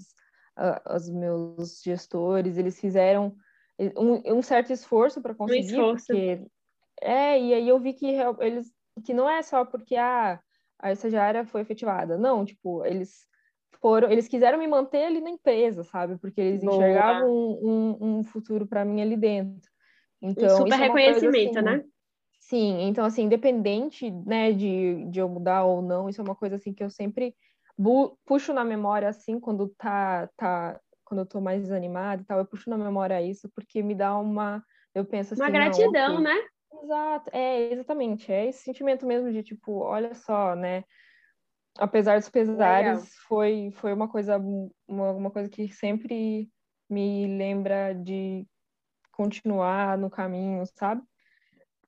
a- 0.56 0.96
os 0.96 1.10
meus 1.12 1.80
gestores, 1.84 2.58
eles 2.58 2.80
fizeram 2.80 3.36
um, 3.98 4.38
um 4.38 4.42
certo 4.42 4.72
esforço 4.74 5.22
para 5.22 5.36
Um 5.48 5.54
conseguir, 5.54 5.60
esforço. 5.60 6.06
porque 6.08 6.46
é, 7.02 7.40
e 7.40 7.54
aí 7.54 7.68
eu 7.68 7.80
vi 7.80 7.94
que 7.94 8.08
eles 8.40 8.72
que 9.04 9.14
não 9.14 9.30
é 9.30 9.42
só 9.42 9.66
porque 9.66 9.96
ah, 9.96 10.40
a 10.80 10.92
estagiária 10.92 11.46
foi 11.46 11.62
efetivada. 11.62 12.18
Não, 12.18 12.46
tipo, 12.46 12.86
eles 12.86 13.26
foram, 13.82 14.12
eles 14.12 14.28
quiseram 14.28 14.60
me 14.60 14.68
manter 14.68 15.06
ali 15.06 15.20
na 15.20 15.30
empresa, 15.30 15.84
sabe? 15.84 16.18
Porque 16.18 16.40
eles 16.40 16.64
Boa. 16.64 16.76
enxergavam 16.76 17.30
um, 17.30 17.60
um, 17.64 18.18
um 18.20 18.24
futuro 18.24 18.68
para 18.68 18.86
mim 18.86 19.02
ali 19.02 19.18
dentro. 19.18 19.72
Então, 20.22 20.58
super 20.58 20.74
é 20.74 20.76
uma 20.76 20.78
reconhecimento, 20.78 21.60
assim, 21.60 21.66
né? 21.66 21.84
Sim, 22.40 22.82
então 22.82 23.06
assim, 23.06 23.24
independente, 23.24 24.12
né, 24.12 24.52
de, 24.52 25.06
de 25.10 25.20
eu 25.20 25.30
mudar 25.30 25.64
ou 25.64 25.82
não, 25.82 26.10
isso 26.10 26.20
é 26.22 26.24
uma 26.24 26.36
coisa 26.36 26.58
assim 26.58 26.74
que 26.74 26.84
eu 26.84 26.90
sempre 26.90 27.34
puxo 28.26 28.54
na 28.54 28.64
memória 28.64 29.08
assim 29.08 29.40
quando 29.40 29.70
tá 29.78 30.30
tá 30.38 30.80
quando 31.06 31.22
eu 31.22 31.26
tô 31.26 31.42
mais 31.42 31.62
desanimada 31.62 32.22
e 32.22 32.26
tal, 32.26 32.40
eu 32.40 32.46
puxo 32.46 32.70
na 32.70 32.78
memória 32.78 33.22
isso 33.22 33.50
porque 33.56 33.82
me 33.82 33.96
dá 33.96 34.18
uma 34.18 34.64
eu 34.94 35.06
penso 35.06 35.34
Uma 35.36 35.46
assim, 35.46 35.54
não, 35.54 35.60
gratidão, 35.60 36.14
ok. 36.16 36.24
né? 36.24 36.36
Exato, 36.82 37.30
é, 37.34 37.72
exatamente, 37.72 38.32
é 38.32 38.48
esse 38.48 38.64
sentimento 38.64 39.06
mesmo 39.06 39.32
de 39.32 39.44
tipo, 39.44 39.80
olha 39.80 40.14
só, 40.14 40.56
né? 40.56 40.84
Apesar 41.78 42.20
dos 42.20 42.30
Legal. 42.30 42.56
pesares, 42.56 43.16
foi 43.28 43.72
foi 43.76 43.94
uma 43.94 44.08
coisa 44.08 44.38
uma, 44.88 45.12
uma 45.12 45.32
coisa 45.32 45.50
que 45.50 45.72
sempre 45.72 46.50
me 46.90 47.26
lembra 47.38 47.94
de 47.94 48.46
continuar 49.12 49.98
no 49.98 50.10
caminho, 50.10 50.64
sabe? 50.76 51.02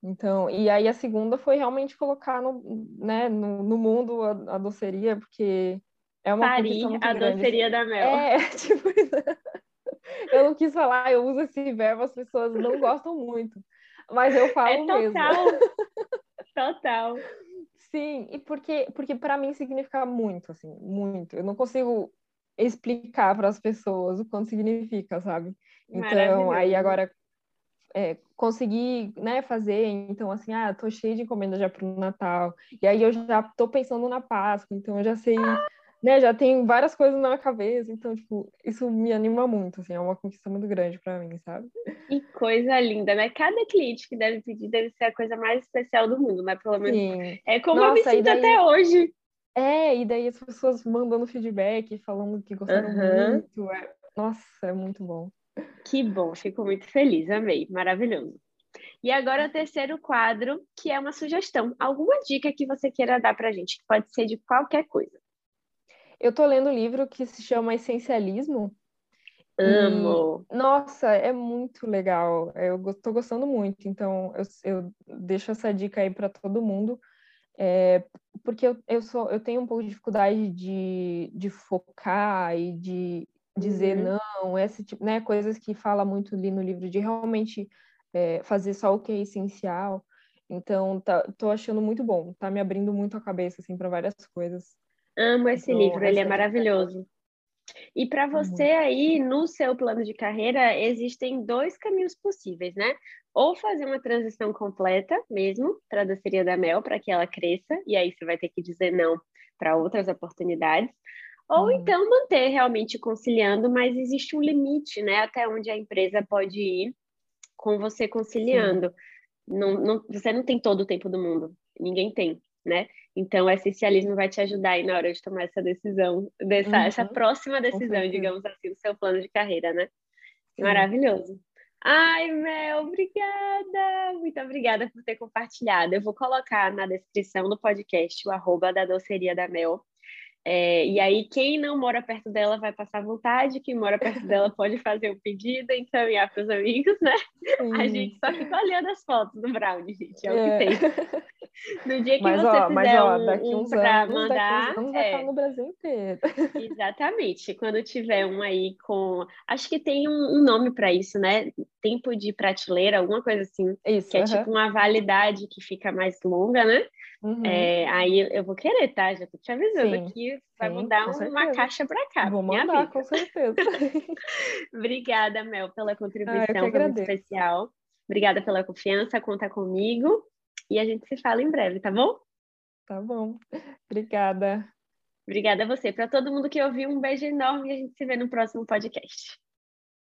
Então, 0.02 0.50
e 0.50 0.70
aí 0.70 0.88
a 0.88 0.94
segunda 0.94 1.38
foi 1.38 1.56
realmente 1.58 1.98
colocar 1.98 2.40
no, 2.42 2.88
né, 3.00 3.28
no, 3.28 3.64
no 3.64 3.78
mundo 3.78 4.22
a, 4.22 4.56
a 4.56 4.58
doceria, 4.60 5.16
porque 5.18 5.82
é 6.24 6.34
uma 6.34 6.60
muito 6.60 7.04
a 7.04 7.14
grande. 7.14 7.38
doceria 7.38 7.66
assim. 7.66 7.72
da 7.72 7.86
Mel. 7.86 8.08
É, 8.08 8.38
tipo, 8.56 8.88
eu 10.32 10.44
não 10.44 10.54
quis 10.54 10.74
falar, 10.74 11.12
eu 11.12 11.26
uso 11.26 11.42
esse 11.42 11.74
verbo, 11.74 12.04
as 12.04 12.14
pessoas 12.14 12.54
não 12.54 12.80
gostam 12.80 13.16
muito, 13.16 13.60
mas 14.12 14.36
eu 14.36 14.50
falo 14.50 14.86
É 14.86 14.94
mesmo. 14.94 15.18
total. 15.18 15.46
Total. 16.56 17.18
Sim, 17.92 18.28
e 18.32 18.40
porque, 18.40 18.88
porque 18.96 19.16
para 19.16 19.38
mim 19.38 19.54
significa 19.54 20.06
muito, 20.06 20.52
assim, 20.52 20.74
muito. 20.82 21.36
Eu 21.36 21.44
não 21.44 21.56
consigo 21.56 22.12
explicar 22.58 23.36
para 23.36 23.48
as 23.48 23.60
pessoas 23.60 24.20
o 24.20 24.26
quanto 24.26 24.50
significa, 24.50 25.20
sabe? 25.22 25.54
Então, 25.90 26.52
aí 26.52 26.74
agora 26.74 27.12
é, 27.94 28.18
consegui, 28.36 29.14
né, 29.18 29.42
fazer, 29.42 29.86
então 29.86 30.32
assim, 30.32 30.54
ah, 30.54 30.74
tô 30.74 30.90
cheia 30.90 31.16
de 31.16 31.22
encomenda 31.22 31.58
já 31.58 31.70
pro 31.70 31.98
Natal. 31.98 32.54
E 32.82 32.88
aí 32.88 33.02
eu 33.02 33.12
já 33.12 33.44
tô 33.44 33.68
pensando 33.68 34.08
na 34.10 34.20
Páscoa, 34.22 34.76
então 34.78 34.98
eu 34.98 35.04
já 35.04 35.16
sei, 35.16 35.38
né, 36.04 36.20
já 36.20 36.34
tenho 36.34 36.66
várias 36.66 36.94
coisas 36.96 37.20
na 37.20 37.30
minha 37.30 37.40
cabeça, 37.40 37.92
então 37.92 38.16
tipo, 38.16 38.52
isso 38.64 38.90
me 38.90 39.12
anima 39.12 39.48
muito, 39.48 39.82
assim, 39.82 39.94
é 39.94 40.00
uma 40.00 40.16
conquista 40.16 40.50
muito 40.50 40.68
grande 40.68 41.00
para 41.00 41.20
mim, 41.20 41.38
sabe? 41.40 41.68
Que 42.08 42.22
coisa 42.34 42.80
linda, 42.80 43.16
né? 43.16 43.30
Cada 43.32 43.66
cliente 43.66 44.08
que 44.08 44.16
deve 44.16 44.42
pedir 44.42 44.70
deve 44.70 44.92
ser 44.92 45.06
a 45.06 45.14
coisa 45.14 45.36
mais 45.36 45.64
especial 45.64 46.08
do 46.08 46.20
mundo, 46.20 46.44
mas 46.44 46.62
pelo 46.62 46.78
menos 46.80 46.98
Sim. 47.00 47.40
é 47.48 47.60
como 47.60 47.82
eu 47.82 47.94
me 47.94 48.00
Nossa, 48.00 48.12
sinto 48.12 48.24
daí- 48.24 48.38
até 48.40 48.62
hoje. 48.62 49.14
É, 49.58 49.96
e 49.96 50.06
daí 50.06 50.28
as 50.28 50.38
pessoas 50.38 50.84
mandando 50.84 51.26
feedback, 51.26 51.98
falando 52.00 52.44
que 52.44 52.56
gostaram 52.56 52.90
Aham. 52.90 53.32
muito. 53.32 53.72
é- 53.72 53.94
Nossa, 54.16 54.44
é 54.68 54.74
muito 54.74 55.04
bom. 55.04 55.30
Que 55.86 56.04
bom, 56.04 56.36
fico 56.36 56.64
muito 56.64 56.86
feliz, 56.90 57.30
amei, 57.30 57.66
maravilhoso. 57.70 58.36
E 59.04 59.10
agora 59.12 59.48
o 59.48 59.52
terceiro 59.52 59.98
quadro, 59.98 60.62
que 60.78 60.92
é 60.92 61.00
uma 61.00 61.12
sugestão. 61.14 61.74
Alguma 61.80 62.20
dica 62.28 62.52
que 62.52 62.66
você 62.66 62.92
queira 62.92 63.20
dar 63.20 63.36
pra 63.36 63.52
gente, 63.52 63.78
que 63.78 63.84
pode 63.88 64.14
ser 64.14 64.26
de 64.26 64.38
qualquer 64.38 64.86
coisa. 64.88 65.18
Eu 66.26 66.34
tô 66.34 66.44
lendo 66.44 66.70
um 66.72 66.74
livro 66.74 67.08
que 67.08 67.24
se 67.24 67.44
chama 67.44 67.76
Essencialismo. 67.76 68.76
E, 69.62 69.78
Amo. 69.86 70.46
nossa, 70.52 71.10
é 71.12 71.32
muito 71.32 71.86
legal. 71.86 72.52
Eu 72.56 72.82
tô 72.96 73.14
gostando 73.14 73.46
muito. 73.46 73.88
Então, 73.88 74.34
eu, 74.36 74.44
eu 74.64 74.94
deixo 75.20 75.52
essa 75.52 75.72
dica 75.72 76.02
aí 76.02 76.10
para 76.10 76.28
todo 76.28 76.64
mundo. 76.64 77.00
É, 77.60 78.04
porque 78.44 78.66
eu, 78.68 78.84
eu, 78.88 79.04
sou, 79.04 79.30
eu 79.30 79.40
tenho 79.40 79.62
um 79.62 79.68
pouco 79.68 79.84
de 79.84 79.90
dificuldade 79.90 80.50
de, 80.50 81.32
de 81.36 81.52
focar 81.52 82.58
e 82.58 82.74
de 82.74 83.30
dizer 83.56 83.96
Uhum. 83.96 84.18
não, 84.44 84.58
esse 84.58 84.84
tipo, 84.84 85.06
né, 85.06 85.22
coisas 85.22 85.60
que 85.60 85.76
fala 85.76 86.04
muito 86.04 86.34
ali 86.36 86.50
no 86.50 86.62
livro, 86.64 86.90
de 86.90 86.98
realmente 87.00 87.70
é, 88.14 88.42
fazer 88.44 88.74
só 88.74 88.96
o 88.96 89.00
que 89.00 89.12
é 89.12 89.22
essencial. 89.22 90.04
Então, 90.50 91.00
tá, 91.02 91.22
tô 91.38 91.52
achando 91.52 91.82
muito 91.84 92.04
bom. 92.04 92.34
Tá 92.40 92.50
me 92.50 92.60
abrindo 92.60 92.92
muito 92.92 93.16
a 93.16 93.22
cabeça, 93.22 93.62
assim, 93.62 93.78
para 93.78 93.90
várias 93.90 94.16
coisas. 94.34 94.76
Amo 95.18 95.50
esse 95.50 95.74
livro, 95.74 96.06
ele 96.06 96.20
é 96.20 96.26
é 96.26 96.26
maravilhoso. 96.26 97.06
E 97.96 98.08
para 98.08 98.28
você 98.28 98.64
aí, 98.64 99.20
no 99.20 99.48
seu 99.48 99.76
plano 99.76 100.04
de 100.04 100.14
carreira, 100.14 100.78
existem 100.80 101.46
dois 101.46 101.78
caminhos 101.78 102.16
possíveis, 102.16 102.76
né? 102.76 102.96
Ou 103.34 103.56
fazer 103.56 103.86
uma 103.86 104.02
transição 104.02 104.54
completa 104.54 105.16
mesmo 105.30 105.80
para 105.90 106.02
a 106.02 106.06
doceria 106.06 106.44
da 106.46 106.58
Mel, 106.58 106.82
para 106.84 107.00
que 107.00 107.12
ela 107.12 107.28
cresça, 107.28 107.76
e 107.88 107.96
aí 107.96 108.12
você 108.12 108.26
vai 108.26 108.38
ter 108.38 108.50
que 108.50 108.62
dizer 108.62 108.92
não 108.92 109.18
para 109.58 109.78
outras 109.78 110.08
oportunidades. 110.08 110.94
Ou 111.50 111.72
Uhum. 111.72 111.74
então 111.74 112.10
manter 112.10 112.50
realmente 112.50 113.00
conciliando, 113.00 113.70
mas 113.72 113.96
existe 113.98 114.36
um 114.38 114.42
limite, 114.42 115.02
né? 115.04 115.20
Até 115.20 115.48
onde 115.48 115.70
a 115.72 115.78
empresa 115.78 116.26
pode 116.28 116.60
ir 116.60 116.96
com 117.58 117.78
você 117.80 118.08
conciliando. 118.08 118.94
Não, 119.48 119.74
não, 119.82 120.04
você 120.10 120.34
não 120.34 120.44
tem 120.46 120.60
todo 120.62 120.82
o 120.82 120.88
tempo 120.88 121.10
do 121.10 121.22
mundo, 121.22 121.56
ninguém 121.80 122.14
tem, 122.14 122.42
né? 122.66 122.88
Então, 123.16 123.46
o 123.46 123.50
essencialismo 123.50 124.16
vai 124.16 124.28
te 124.28 124.42
ajudar 124.42 124.72
aí 124.72 124.84
na 124.84 124.98
hora 124.98 125.12
de 125.14 125.22
tomar 125.22 125.44
essa 125.44 125.62
decisão, 125.62 126.30
dessa, 126.40 126.70
Uhum. 126.70 126.76
essa 126.76 127.06
próxima 127.06 127.62
decisão, 127.62 128.10
digamos 128.10 128.46
assim, 128.46 128.70
do 128.70 128.76
seu 128.80 128.96
plano 128.96 129.22
de 129.22 129.30
carreira, 129.30 129.74
né? 129.74 129.88
Sim. 130.56 130.64
Maravilhoso. 130.64 131.40
Ai, 131.84 132.32
Mel, 132.32 132.80
obrigada! 132.80 134.14
Muito 134.20 134.40
obrigada 134.42 134.90
por 134.90 135.04
ter 135.04 135.16
compartilhado. 135.18 135.94
Eu 135.94 136.02
vou 136.02 136.14
colocar 136.14 136.74
na 136.74 136.86
descrição 136.88 137.48
do 137.48 137.58
podcast 137.60 138.28
o 138.28 138.32
arroba 138.32 138.74
da 138.74 138.86
doceria 138.86 139.36
da 139.36 139.48
Mel. 139.48 139.86
É, 140.48 140.86
e 140.86 141.00
aí, 141.00 141.28
quem 141.28 141.60
não 141.60 141.76
mora 141.76 142.04
perto 142.04 142.30
dela 142.30 142.60
vai 142.60 142.72
passar 142.72 143.04
vontade, 143.04 143.60
quem 143.60 143.74
mora 143.74 143.98
perto 143.98 144.26
dela 144.28 144.48
pode 144.56 144.78
fazer 144.78 145.10
o 145.10 145.20
pedido, 145.20 145.72
encaminhar 145.74 146.32
para 146.32 146.44
os 146.44 146.50
amigos, 146.50 146.96
né? 147.02 147.16
A 147.74 147.88
Sim. 147.88 147.90
gente 147.90 148.20
só 148.24 148.32
fica 148.32 148.56
olhando 148.56 148.90
as 148.90 149.04
fotos 149.04 149.42
do 149.42 149.52
Brownie, 149.52 149.96
gente. 149.96 150.28
É, 150.28 150.32
o 150.32 150.38
É. 150.38 150.58
que 150.60 150.66
tem. 150.66 150.70
No 151.86 152.02
dia 152.04 152.18
que 152.18 152.24
mas, 152.24 152.42
você 152.42 152.48
ó, 152.48 152.68
fizer 152.68 152.74
mas, 152.74 153.02
ó, 153.02 153.18
um, 153.18 153.62
um 153.62 153.70
para 153.70 154.06
mandar, 154.08 154.68
daqui 154.68 154.72
uns 154.72 154.78
anos 154.78 154.90
é, 154.90 154.94
vai 154.94 155.06
estar 155.06 155.24
no 155.24 155.34
Brasil 155.34 155.66
inteiro. 155.66 156.20
Exatamente. 156.56 157.54
Quando 157.54 157.84
tiver 157.84 158.26
um 158.26 158.42
aí 158.42 158.76
com, 158.86 159.26
acho 159.48 159.70
que 159.70 159.80
tem 159.80 160.08
um, 160.08 160.38
um 160.38 160.44
nome 160.44 160.74
para 160.74 160.92
isso, 160.92 161.18
né? 161.18 161.52
Tempo 161.82 162.16
de 162.16 162.34
prateleira, 162.34 163.00
alguma 163.00 163.24
coisa 163.24 163.44
assim, 163.44 163.76
isso, 163.86 164.10
que 164.10 164.18
é 164.18 164.24
tipo 164.24 164.52
uma 164.52 164.70
validade 164.70 165.48
que 165.48 165.62
fica 165.62 165.92
mais 165.92 166.20
longa, 166.24 166.66
né? 166.66 166.86
Uhum. 167.22 167.46
É, 167.46 167.88
aí 167.90 168.20
eu 168.32 168.44
vou 168.44 168.56
querer, 168.56 168.90
tá? 168.90 169.14
Já 169.14 169.26
tô 169.28 169.38
te 169.38 169.52
avisando 169.52 169.96
sim, 169.96 170.06
aqui. 170.06 170.40
Vai 170.60 170.70
sim, 170.70 170.76
mandar 170.76 171.08
uma 171.08 171.52
caixa 171.52 171.86
para 171.86 172.10
cá. 172.10 172.30
Vou 172.30 172.44
mandar, 172.44 172.90
com 172.92 173.04
certeza. 173.04 173.56
Obrigada, 174.74 175.44
Mel, 175.44 175.70
pela 175.72 175.96
contribuição, 175.96 176.68
ah, 176.68 176.72
foi 176.72 176.80
muito 176.80 177.02
especial. 177.02 177.70
Obrigada 178.08 178.42
pela 178.42 178.64
confiança, 178.64 179.20
conta 179.20 179.50
comigo. 179.50 180.24
E 180.70 180.80
a 180.80 180.86
gente 180.86 181.08
se 181.08 181.18
fala 181.18 181.42
em 181.42 181.50
breve, 181.50 181.80
tá 181.80 181.92
bom? 181.92 182.18
Tá 182.88 183.02
bom. 183.02 183.38
Obrigada. 183.90 184.68
Obrigada 185.28 185.64
a 185.64 185.68
você. 185.68 185.92
Para 185.92 186.08
todo 186.08 186.32
mundo 186.32 186.50
que 186.50 186.62
ouviu, 186.62 186.90
um 186.90 187.00
beijo 187.00 187.26
enorme 187.26 187.70
e 187.70 187.74
a 187.74 187.78
gente 187.78 187.96
se 187.96 188.06
vê 188.06 188.16
no 188.16 188.30
próximo 188.30 188.66
podcast. 188.66 189.40